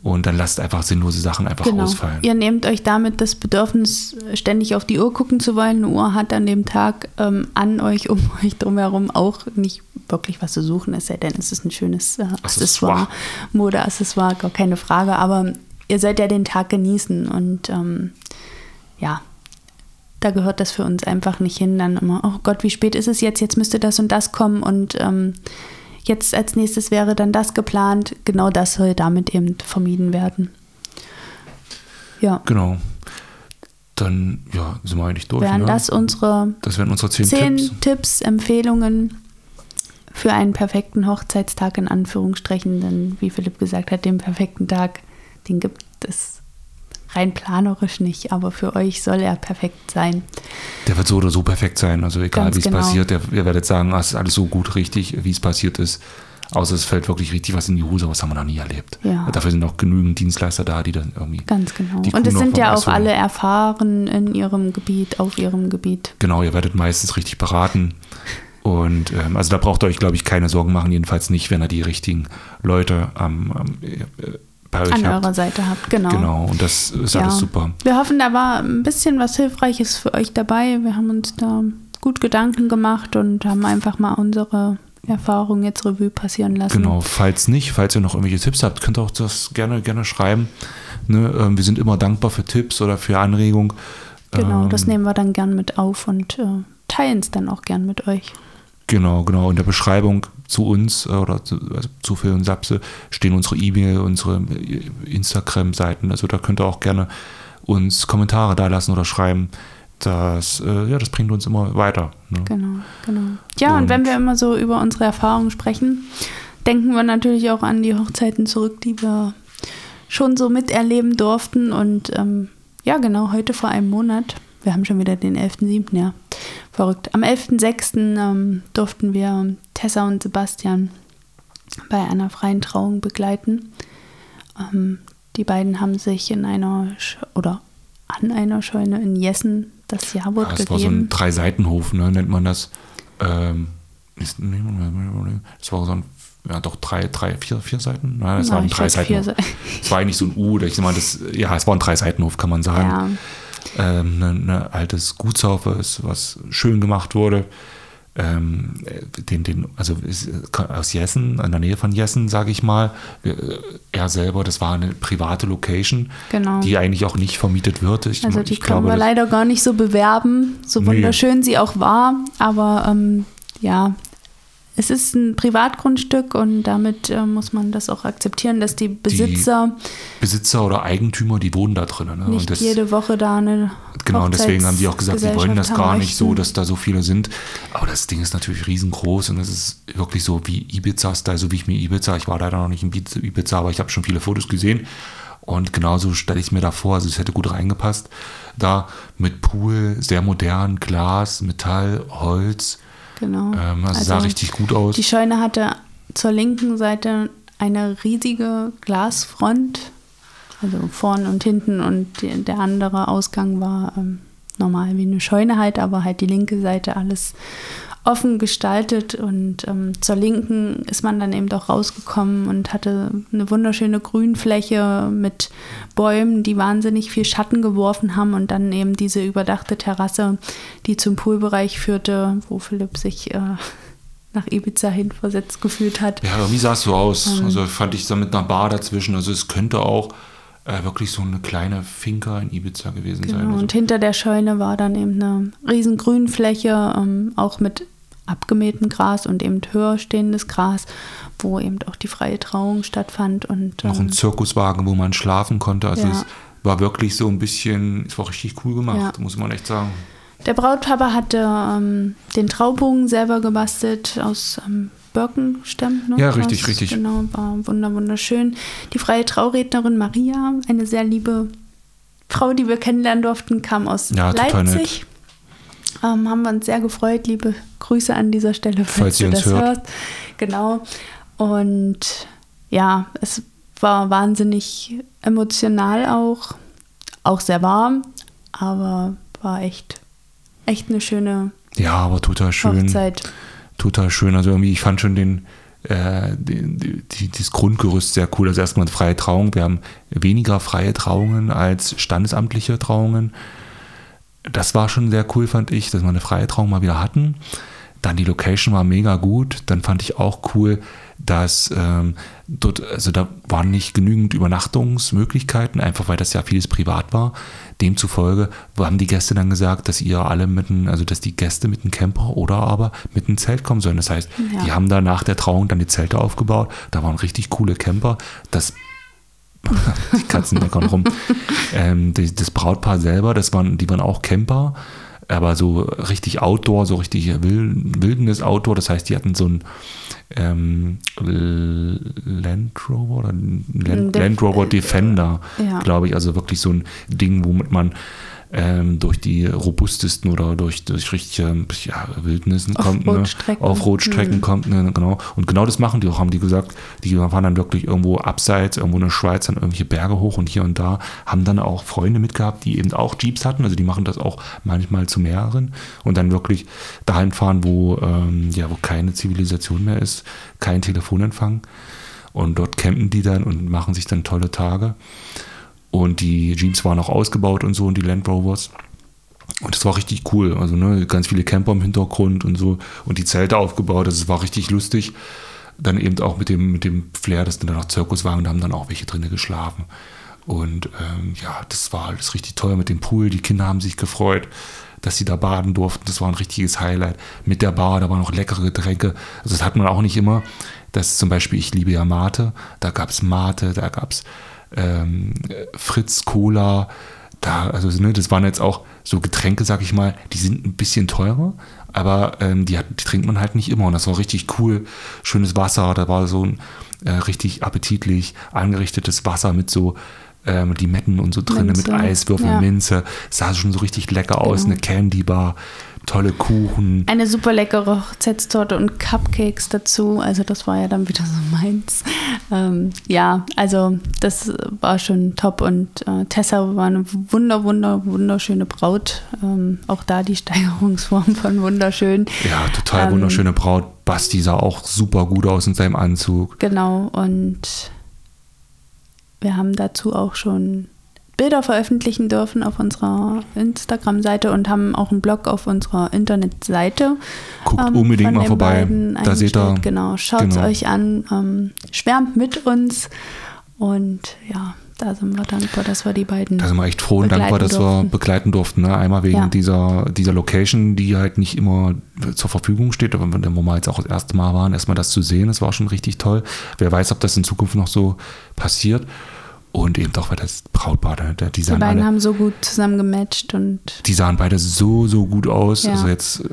[0.01, 1.83] Und dann lasst einfach sinnlose Sachen einfach Genau.
[1.83, 2.19] ausfallen.
[2.21, 5.83] Ihr nehmt euch damit das Bedürfnis, ständig auf die Uhr gucken zu wollen.
[5.83, 10.41] Eine Uhr hat an dem Tag ähm, an euch, um euch drumherum auch nicht wirklich
[10.41, 13.07] was zu suchen, es sei denn, es ist ein schönes äh, Accessoire, Accessoire.
[13.53, 15.15] Modeaccessoire, gar keine Frage.
[15.15, 15.53] Aber
[15.87, 18.11] ihr sollt ja den Tag genießen und ähm,
[18.99, 19.21] ja,
[20.19, 21.77] da gehört das für uns einfach nicht hin.
[21.77, 23.39] Dann immer, oh Gott, wie spät ist es jetzt?
[23.39, 25.33] Jetzt müsste das und das kommen und ähm,
[26.09, 28.15] jetzt als nächstes wäre dann das geplant.
[28.25, 30.49] Genau das soll damit eben vermieden werden.
[32.19, 32.77] Ja, Genau.
[33.95, 35.41] Dann ja, sind wir eigentlich durch.
[35.41, 35.67] wären ne?
[35.67, 37.79] das unsere das wären unsere zehn, zehn Tipps.
[37.81, 38.21] Tipps.
[38.21, 39.17] Empfehlungen
[40.13, 42.79] für einen perfekten Hochzeitstag in Anführungsstrichen.
[42.79, 45.01] Denn wie Philipp gesagt hat, den perfekten Tag,
[45.49, 46.38] den gibt es
[47.11, 50.23] rein planerisch nicht, aber für euch soll er perfekt sein.
[50.87, 52.03] Der wird so oder so perfekt sein.
[52.03, 52.77] Also egal, wie es genau.
[52.77, 55.79] passiert, der, ihr werdet sagen, ah, es ist alles so gut richtig, wie es passiert
[55.79, 56.01] ist.
[56.51, 58.97] Außer es fällt wirklich richtig was in die Hose, was haben wir noch nie erlebt.
[59.03, 59.29] Ja.
[59.31, 61.43] Dafür sind auch genügend Dienstleister da, die dann irgendwie.
[61.45, 61.97] Ganz genau.
[61.97, 62.95] Und es noch sind ja auch holen.
[62.95, 66.15] alle erfahren in ihrem Gebiet, auf ihrem Gebiet.
[66.17, 67.93] Genau, ihr werdet meistens richtig beraten.
[68.63, 71.61] Und ähm, also da braucht ihr euch, glaube ich, keine Sorgen machen, jedenfalls nicht, wenn
[71.61, 72.27] ihr die richtigen
[72.63, 74.37] Leute am, am, äh,
[74.71, 75.23] bei euch An habt.
[75.25, 76.09] eurer Seite habt, genau.
[76.09, 77.71] Genau, und das ist alles super.
[77.83, 80.79] Wir hoffen, da war ein bisschen was Hilfreiches für euch dabei.
[80.83, 81.63] Wir haben uns da
[82.01, 84.77] gut Gedanken gemacht und haben einfach mal unsere
[85.07, 86.83] Erfahrungen jetzt Revue passieren lassen.
[86.83, 90.05] Genau, falls nicht, falls ihr noch irgendwelche Tipps habt, könnt ihr auch das gerne, gerne
[90.05, 90.49] schreiben.
[91.07, 93.73] Ne, ähm, wir sind immer dankbar für Tipps oder für Anregungen.
[94.31, 96.45] Genau, das Ähm, nehmen wir dann gern mit auf und äh,
[96.87, 98.31] teilen es dann auch gern mit euch.
[98.87, 99.49] Genau, genau.
[99.49, 102.81] In der Beschreibung zu uns oder zu, also zu Phil und Sapse
[103.11, 104.41] stehen unsere E-Mail, unsere
[105.05, 106.11] Instagram-Seiten.
[106.11, 107.07] Also da könnt ihr auch gerne
[107.61, 109.49] uns Kommentare da lassen oder schreiben.
[109.99, 112.11] Das, äh, ja, das bringt uns immer weiter.
[112.29, 112.39] Ne?
[112.45, 113.37] Genau, genau.
[113.59, 116.05] Ja, und, und wenn wir immer so über unsere Erfahrungen sprechen,
[116.65, 119.33] denken wir natürlich auch an die Hochzeiten zurück, die wir
[120.07, 121.71] schon so miterleben durften.
[121.71, 122.49] Und ähm,
[122.83, 126.13] ja, genau, heute vor einem Monat, wir haben schon wieder den 11.07., ja,
[126.79, 127.13] verrückt.
[127.13, 127.97] Am 11.06.
[128.17, 130.89] Ähm, durften wir Tessa und Sebastian
[131.89, 133.73] bei einer freien Trauung begleiten.
[134.57, 134.99] Ähm,
[135.35, 137.59] die beiden haben sich in einer Sch oder
[138.07, 140.67] an einer Scheune in Jessen das Jawort ja, das gegeben.
[140.67, 142.69] Das war so ein Drei-Seitenhof, ne, nennt man das.
[143.19, 143.67] Ähm,
[144.15, 146.03] das war so ein
[146.47, 148.19] ja doch drei, drei, vier, vier Seiten.
[148.19, 149.13] Nein, es waren drei Seiten.
[149.13, 152.49] Es war eigentlich so ein U, ich mal, das, ja, es war ein Drei-Seitenhof, kann
[152.49, 153.17] man sagen.
[153.77, 157.45] Ähm, ein ne altes Gutshaufe ist, was schön gemacht wurde.
[158.15, 158.73] Ähm,
[159.29, 159.95] den, den, also
[160.67, 162.91] aus Jessen, in der Nähe von Jessen, sage ich mal.
[163.23, 163.33] Äh,
[163.91, 166.59] er selber, das war eine private Location, genau.
[166.59, 168.07] die eigentlich auch nicht vermietet wird.
[168.07, 171.43] Ich, also die können wir leider gar nicht so bewerben, so wunderschön nee.
[171.43, 172.15] sie auch war.
[172.39, 173.25] Aber ähm,
[173.61, 173.93] ja,
[174.79, 179.75] es ist ein Privatgrundstück und damit äh, muss man das auch akzeptieren, dass die Besitzer.
[179.75, 182.07] Die Besitzer oder Eigentümer, die wohnen da drin.
[182.17, 182.29] Ne?
[182.29, 183.71] Nicht das, jede Woche da eine.
[184.05, 186.63] Genau, und deswegen haben die auch gesagt, sie wollen das gar nicht so, dass da
[186.63, 187.29] so viele sind.
[187.73, 191.57] Aber das Ding ist natürlich riesengroß und es ist wirklich so wie Ibiza-Style, so wie
[191.57, 192.15] ich mir Ibiza.
[192.15, 194.87] Ich war leider noch nicht in Ibiza, aber ich habe schon viele Fotos gesehen.
[195.41, 198.07] Und genauso stelle ich es mir da vor, also es hätte gut reingepasst.
[198.57, 198.87] Da
[199.17, 202.79] mit Pool, sehr modern, Glas, Metall, Holz
[203.19, 203.51] Genau.
[203.53, 204.95] Ähm, also, also sah richtig gut aus.
[204.95, 205.75] Die Scheune hatte
[206.13, 209.91] zur linken Seite eine riesige Glasfront,
[210.61, 214.19] also vorne und hinten und die, der andere Ausgang war ähm,
[214.57, 217.33] normal wie eine Scheune halt, aber halt die linke Seite alles
[218.09, 223.51] offen gestaltet und ähm, zur Linken ist man dann eben doch rausgekommen und hatte eine
[223.51, 225.51] wunderschöne Grünfläche mit
[225.95, 230.39] Bäumen, die wahnsinnig viel Schatten geworfen haben und dann eben diese überdachte Terrasse,
[230.87, 233.41] die zum Poolbereich führte, wo Philipp sich äh,
[234.33, 236.23] nach Ibiza hin versetzt gefühlt hat.
[236.23, 237.39] Ja, wie sah es so aus?
[237.39, 240.09] Ähm, also fand ich da mit einer Bar dazwischen, also es könnte auch
[240.65, 243.47] äh, wirklich so eine kleine Finca in Ibiza gewesen genau, sein.
[243.49, 243.59] Also.
[243.59, 247.85] Und hinter der Scheune war dann eben eine riesen Grünfläche, ähm, auch mit
[248.29, 250.85] abgemähtem Gras und eben höher stehendes Gras,
[251.39, 253.45] wo eben auch die freie Trauung stattfand.
[253.45, 255.89] Und, ähm, Noch ein Zirkuswagen, wo man schlafen konnte.
[255.89, 256.11] Also ja.
[256.11, 256.25] es
[256.63, 259.23] war wirklich so ein bisschen, es war richtig cool gemacht, ja.
[259.23, 259.91] muss man echt sagen.
[260.45, 266.03] Der Brautpapa hatte ähm, den Traubogen selber gebastelt aus ähm, Birkenstämmen.
[266.09, 266.15] Ne?
[266.17, 266.89] Ja, richtig, aus, richtig.
[266.91, 268.55] Genau, war wunder, wunderschön.
[268.93, 271.47] Die freie Traurednerin Maria, eine sehr liebe
[272.29, 275.05] Frau, die wir kennenlernen durften, kam aus ja, Leipzig.
[276.03, 277.27] Ähm, haben wir uns sehr gefreut.
[277.27, 279.63] Liebe Grüße an dieser Stelle, falls, falls ihr das hört.
[279.63, 279.81] hörst.
[280.37, 280.81] Genau.
[281.37, 282.27] Und
[282.69, 283.41] ja, es
[283.79, 286.55] war wahnsinnig emotional auch,
[287.23, 288.03] auch sehr warm,
[288.51, 290.01] aber war echt,
[290.65, 292.83] echt eine schöne ja, aber total schön.
[292.83, 293.21] Hochzeit.
[293.77, 294.35] Total schön.
[294.35, 295.45] Also irgendwie, ich fand schon den,
[295.83, 298.47] äh, die, die, das Grundgerüst sehr cool.
[298.49, 299.55] Also erstmal freie Trauung.
[299.55, 303.33] Wir haben weniger freie Trauungen als standesamtliche Trauungen
[304.51, 307.35] das war schon sehr cool, fand ich, dass wir eine freie Trauung mal wieder hatten.
[308.01, 309.63] Dann die Location war mega gut.
[309.65, 310.79] Dann fand ich auch cool,
[311.17, 312.15] dass ähm,
[312.47, 317.33] dort, also da waren nicht genügend Übernachtungsmöglichkeiten, einfach weil das ja vieles privat war.
[317.81, 321.67] Demzufolge haben die Gäste dann gesagt, dass ihr alle mit einem, also dass die Gäste
[321.67, 323.97] mit einem Camper oder aber mit einem Zelt kommen sollen.
[323.97, 324.63] Das heißt, ja.
[324.63, 326.71] die haben da nach der Trauung dann die Zelte aufgebaut.
[326.91, 328.17] Da waren richtig coole Camper.
[328.49, 328.73] Das
[330.17, 331.03] die Katzen meckern rum.
[331.73, 334.73] Ähm, die, das Brautpaar selber, das waren, die waren auch Camper,
[335.27, 338.75] aber so richtig Outdoor, so richtig Wildnis Outdoor.
[338.75, 339.63] Das heißt, die hatten so ein
[340.35, 345.79] ähm, Land Rover oder Land, Land Rover Defender, ja.
[345.79, 346.15] glaube ich.
[346.15, 347.93] Also wirklich so ein Ding, womit man
[348.51, 353.17] ähm, durch die robustesten oder durch, durch richtige ja, Wildnissen auf kommt, ne?
[353.17, 353.63] Rotstrecken.
[353.63, 353.69] Ne?
[353.69, 354.41] auf Rotstrecken mhm.
[354.41, 354.91] kommt, ne?
[354.91, 355.19] genau.
[355.35, 358.77] Und genau das machen die auch, haben die gesagt, die fahren dann wirklich irgendwo abseits,
[358.77, 361.83] irgendwo in der Schweiz, dann irgendwelche Berge hoch und hier und da, haben dann auch
[361.83, 365.73] Freunde mitgehabt, die eben auch Jeeps hatten, also die machen das auch manchmal zu mehreren
[366.03, 366.65] und dann wirklich
[367.05, 370.23] dahin fahren, wo, ähm, ja, wo keine Zivilisation mehr ist,
[370.59, 371.61] kein Telefonempfang.
[372.31, 374.95] Und dort campen die dann und machen sich dann tolle Tage.
[375.91, 378.69] Und die Jeeps waren auch ausgebaut und so und die Land Rovers.
[379.61, 380.55] Und das war richtig cool.
[380.57, 384.07] Also ne, ganz viele Camper im Hintergrund und so und die Zelte aufgebaut.
[384.07, 385.13] Das war richtig lustig.
[385.77, 388.73] Dann eben auch mit dem, mit dem Flair, dass dann auch Zirkuswagen, da haben dann
[388.73, 389.85] auch welche drinnen geschlafen.
[390.45, 393.29] Und ähm, ja, das war alles richtig toll mit dem Pool.
[393.29, 394.47] Die Kinder haben sich gefreut.
[395.01, 396.03] dass sie da baden durften.
[396.05, 397.17] Das war ein richtiges Highlight.
[397.45, 399.13] Mit der Bar, da waren noch leckere Getränke.
[399.43, 400.43] Also das hat man auch nicht immer.
[400.91, 402.53] Das zum Beispiel, ich liebe ja Mate.
[402.79, 404.23] Da gab es Mate, da gab es
[404.75, 405.33] ähm,
[405.75, 406.89] Fritz Cola.
[407.41, 410.73] Da, also ne, das waren jetzt auch so Getränke, sag ich mal, die sind ein
[410.73, 411.53] bisschen teurer,
[411.93, 413.85] aber ähm, die, hat, die trinkt man halt nicht immer.
[413.85, 414.85] Und das war richtig cool.
[415.23, 416.59] Schönes Wasser, da war so ein
[417.05, 419.95] äh, richtig appetitlich angerichtetes Wasser mit so
[420.49, 422.61] ähm, Limetten und so drin, mit Eiswürfeln, ja.
[422.61, 423.03] Minze.
[423.29, 424.73] Sah schon so richtig lecker aus, genau.
[424.73, 425.55] eine Candy Bar
[426.09, 427.03] tolle Kuchen.
[427.07, 430.19] Eine super leckere Hochzeitstorte und Cupcakes dazu.
[430.19, 432.03] Also das war ja dann wieder so meins.
[432.51, 438.65] Ähm, ja, also das war schon top und äh, Tessa war eine wunder, wunder, wunderschöne
[438.65, 439.21] Braut.
[439.43, 442.25] Ähm, auch da die Steigerungsform von wunderschön.
[442.49, 444.03] Ja, total ähm, wunderschöne Braut.
[444.05, 446.57] Basti sah auch super gut aus in seinem Anzug.
[446.57, 447.91] Genau und
[449.41, 450.87] wir haben dazu auch schon
[451.39, 457.15] Bilder veröffentlichen dürfen auf unserer Instagram-Seite und haben auch einen Blog auf unserer Internetseite.
[457.63, 458.85] Guckt ähm, unbedingt mal vorbei.
[459.23, 459.75] Da seht ihr.
[459.81, 460.67] Genau, schaut es genau.
[460.67, 463.09] euch an, ähm, schwärmt mit uns
[463.79, 466.57] und ja, da sind wir dankbar, dass wir die beiden.
[466.57, 468.03] Da sind wir echt froh und dankbar, dass durften.
[468.03, 468.81] wir begleiten durften.
[468.81, 468.95] Ne?
[468.95, 469.47] Einmal wegen ja.
[469.47, 471.95] dieser, dieser Location, die halt nicht immer
[472.35, 475.21] zur Verfügung steht, aber wo wir jetzt auch das erste Mal waren, erstmal das zu
[475.21, 476.43] sehen, das war schon richtig toll.
[476.77, 478.17] Wer weiß, ob das in Zukunft noch so
[478.57, 479.07] passiert
[479.71, 483.53] und eben doch, weil das Brautpaar, die, die beiden alle, haben so gut zusammen gematcht
[483.53, 483.79] und.
[484.05, 485.83] Die sahen beide so, so gut aus.
[485.83, 485.91] Ja.
[485.91, 486.43] Also jetzt,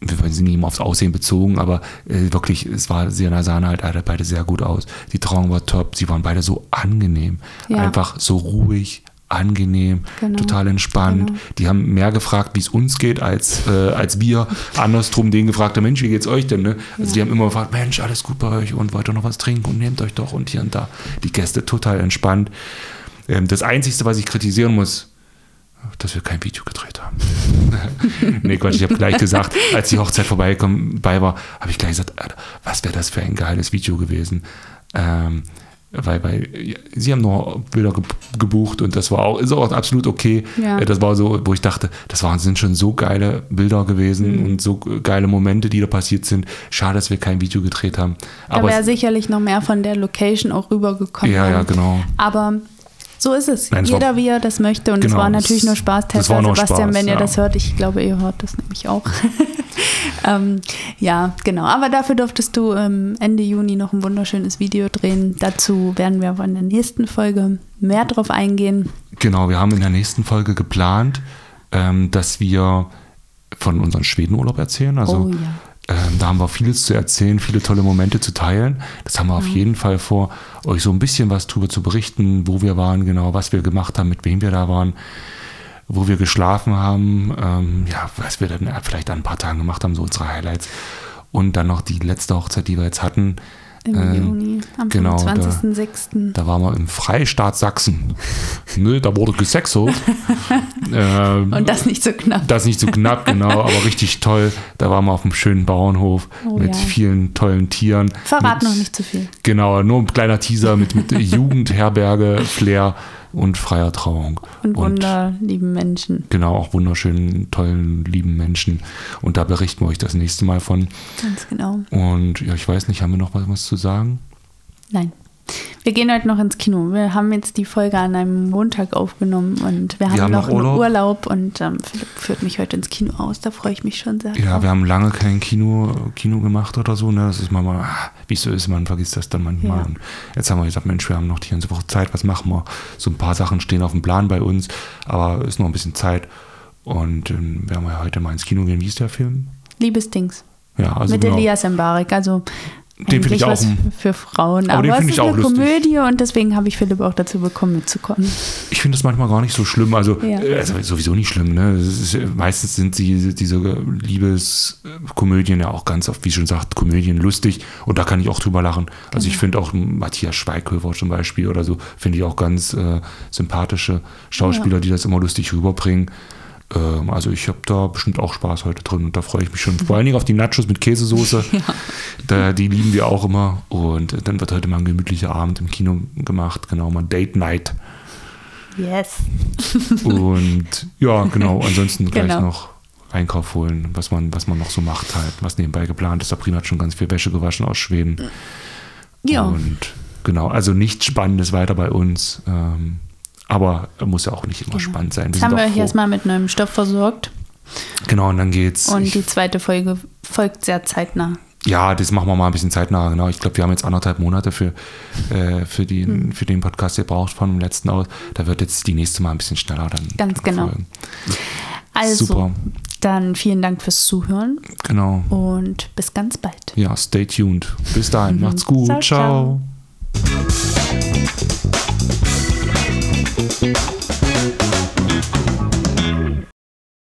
[0.00, 4.04] wir sind nicht immer aufs Aussehen bezogen, aber äh, wirklich, es war sehr, sahen halt
[4.04, 4.86] beide sehr gut aus.
[5.12, 7.38] Die Trauung war top, sie waren beide so angenehm.
[7.68, 7.78] Ja.
[7.78, 10.36] Einfach so ruhig, angenehm, genau.
[10.36, 11.28] total entspannt.
[11.28, 11.38] Genau.
[11.58, 15.76] Die haben mehr gefragt, wie es uns geht, als, äh, als wir andersrum den gefragt
[15.76, 16.62] haben, Mensch, wie geht's euch denn?
[16.62, 16.76] Ne?
[16.98, 17.12] Also ja.
[17.12, 19.70] die haben immer gefragt, Mensch, alles gut bei euch und wollt ihr noch was trinken
[19.70, 20.88] und nehmt euch doch und hier und da.
[21.22, 22.50] Die Gäste total entspannt.
[23.28, 25.12] Ähm, das Einzige, was ich kritisieren muss,
[25.98, 27.16] dass wir kein Video gedreht haben.
[28.42, 32.12] nee, Quatsch, ich habe gleich gesagt, als die Hochzeit vorbei war, habe ich gleich gesagt,
[32.64, 34.42] was wäre das für ein geiles Video gewesen.
[34.92, 35.44] Ähm,
[35.92, 36.48] weil, weil
[36.94, 37.92] sie haben noch Bilder
[38.38, 40.44] gebucht und das war auch, ist auch absolut okay.
[40.56, 40.78] Ja.
[40.78, 44.36] Äh, das war so, wo ich dachte, das waren, sind schon so geile Bilder gewesen
[44.36, 44.46] mhm.
[44.46, 46.46] und so geile Momente, die da passiert sind.
[46.70, 48.16] Schade, dass wir kein Video gedreht haben.
[48.48, 51.34] Da wäre sicherlich noch mehr von der Location auch rübergekommen.
[51.34, 52.00] Ja, ja, genau.
[52.16, 52.54] Aber
[53.20, 53.70] so ist es.
[53.70, 54.94] Nein, Jeder, war, wie er das möchte.
[54.94, 56.08] Und es genau, war natürlich nur Spaß.
[56.08, 57.18] Tessa, Sebastian, Spaß, wenn ihr ja.
[57.18, 59.04] das hört, ich glaube, ihr hört das nämlich auch.
[60.26, 60.62] ähm,
[60.98, 61.64] ja, genau.
[61.64, 65.36] Aber dafür durftest du ähm, Ende Juni noch ein wunderschönes Video drehen.
[65.38, 68.88] Dazu werden wir aber in der nächsten Folge mehr drauf eingehen.
[69.18, 71.20] Genau, wir haben in der nächsten Folge geplant,
[71.72, 72.86] ähm, dass wir
[73.58, 74.96] von unserem Schwedenurlaub erzählen.
[74.96, 78.80] Also oh, ja ähm, da haben wir vieles zu erzählen, viele tolle Momente zu teilen.
[79.02, 80.30] Das haben wir auf jeden Fall vor,
[80.64, 83.98] euch so ein bisschen was darüber zu berichten, wo wir waren, genau, was wir gemacht
[83.98, 84.94] haben, mit wem wir da waren,
[85.88, 89.82] wo wir geschlafen haben, ähm, ja, was wir dann vielleicht an ein paar Tagen gemacht
[89.82, 90.68] haben, so unsere Highlights.
[91.32, 93.36] Und dann noch die letzte Hochzeit, die wir jetzt hatten,
[93.84, 96.32] im ähm, Juni, am genau, 25.06.
[96.32, 98.14] Da, da waren wir im Freistaat Sachsen.
[98.76, 99.94] ne, da wurde gesexelt.
[100.92, 102.46] ähm, Und das nicht so knapp.
[102.46, 104.52] Das nicht so knapp, genau, aber richtig toll.
[104.78, 106.82] Da waren wir auf einem schönen Bauernhof oh, mit ja.
[106.82, 108.12] vielen tollen Tieren.
[108.24, 109.28] Verrat noch nicht zu viel.
[109.42, 112.94] Genau, nur ein kleiner Teaser mit, mit Jugendherberge, Flair
[113.32, 114.40] und freier Trauung.
[114.62, 116.24] Und wunderlieben Menschen.
[116.30, 118.80] Genau, auch wunderschönen, tollen, lieben Menschen.
[119.22, 120.88] Und da berichten wir euch das nächste Mal von.
[121.22, 121.80] Ganz genau.
[121.90, 124.18] Und ja, ich weiß nicht, haben wir noch was, was zu sagen?
[124.90, 125.12] Nein.
[125.82, 126.92] Wir gehen heute noch ins Kino.
[126.92, 130.54] Wir haben jetzt die Folge an einem Montag aufgenommen und wir, wir haben, noch, noch
[130.54, 130.78] Urlaub.
[130.78, 133.40] Urlaub, und ähm, Philipp führt mich heute ins Kino aus.
[133.40, 134.36] Da freue ich mich schon sehr.
[134.36, 134.62] Ja, drauf.
[134.62, 137.10] wir haben lange kein Kino, Kino gemacht oder so.
[137.10, 137.26] Ne?
[137.26, 139.78] Das ist manchmal, ah, wie es so ist, man vergisst das dann manchmal.
[139.78, 139.84] Ja.
[139.84, 139.98] Und
[140.36, 142.64] jetzt haben wir gesagt, Mensch, wir haben noch die ganze Woche Zeit, was machen wir?
[142.98, 144.68] So ein paar Sachen stehen auf dem Plan bei uns,
[145.06, 146.28] aber ist noch ein bisschen Zeit.
[146.84, 148.80] Und ähm, werden wir heute mal ins Kino gehen.
[148.80, 149.48] Wie ist der Film?
[149.78, 150.44] Liebesdings.
[150.78, 151.36] Ja, also Mit genau.
[151.36, 152.12] Elias Mbarek.
[152.12, 152.42] Also
[153.08, 153.58] den finde ich auch
[153.96, 154.70] für Frauen.
[154.70, 157.74] Aber, aber den es ist eine Komödie und deswegen habe ich Philipp auch dazu bekommen,
[157.74, 158.30] mitzukommen.
[158.70, 159.94] Ich finde das manchmal gar nicht so schlimm.
[159.94, 160.40] Also, ja.
[160.40, 161.54] Äh, also sowieso nicht schlimm.
[161.54, 161.78] Ne?
[161.78, 167.60] Ist, meistens sind die, diese Liebeskomödien ja auch ganz oft, wie schon sagt, Komödien lustig.
[167.86, 168.86] Und da kann ich auch drüber lachen.
[169.14, 169.28] Also genau.
[169.28, 174.00] ich finde auch Matthias Schweighöfer zum Beispiel oder so, finde ich auch ganz äh, sympathische
[174.30, 174.80] Schauspieler, ja.
[174.80, 176.10] die das immer lustig rüberbringen.
[176.74, 179.60] Ähm, also ich habe da bestimmt auch Spaß heute drin und da freue ich mich
[179.60, 179.78] schon.
[179.86, 181.44] Vor allen Dingen auf die Nachos mit Käsesoße.
[181.52, 181.60] ja.
[182.26, 183.62] da, die lieben wir auch immer.
[183.68, 186.68] Und dann wird heute mal ein gemütlicher Abend im Kino gemacht.
[186.68, 187.74] Genau, mal Date Night.
[188.76, 189.16] Yes.
[190.04, 191.60] und ja, genau.
[191.60, 192.40] Ansonsten gleich genau.
[192.40, 192.68] noch
[193.12, 196.28] Einkauf holen, was man, was man noch so macht halt, was nebenbei geplant ist.
[196.28, 198.30] Sabrina hat schon ganz viel Wäsche gewaschen aus Schweden.
[199.24, 199.42] Ja.
[199.42, 199.92] Und
[200.22, 202.42] genau, also nichts Spannendes weiter bei uns.
[202.46, 203.00] Ähm,
[203.50, 204.80] aber muss ja auch nicht immer genau.
[204.80, 205.26] spannend sein.
[205.26, 207.30] Wir Jetzt haben wir euch erstmal mit neuem Stoff versorgt.
[208.06, 208.88] Genau, und dann geht's.
[208.88, 211.34] Und die zweite Folge folgt sehr zeitnah.
[211.66, 213.10] ja, das machen wir mal ein bisschen zeitnah.
[213.10, 213.28] Genau.
[213.28, 214.72] Ich glaube, wir haben jetzt anderthalb Monate für,
[215.30, 216.32] äh, für, den, Hm.
[216.32, 218.06] für den Podcast gebraucht von dem letzten aus.
[218.34, 220.06] Da wird jetzt die nächste mal ein bisschen schneller dann.
[220.16, 220.68] Ganz genau.
[220.68, 220.86] folgen.
[221.92, 222.50] Also, Super.
[223.00, 225.22] dann vielen Dank fürs Zuhören Genau.
[225.28, 226.72] und bis ganz bald.
[226.76, 227.74] Ja, stay tuned.
[227.94, 228.86] Bis dahin, macht's gut.
[228.86, 229.60] Ciao, ciao.
[230.12, 232.39] ciao.
[233.36, 233.99] Thank you.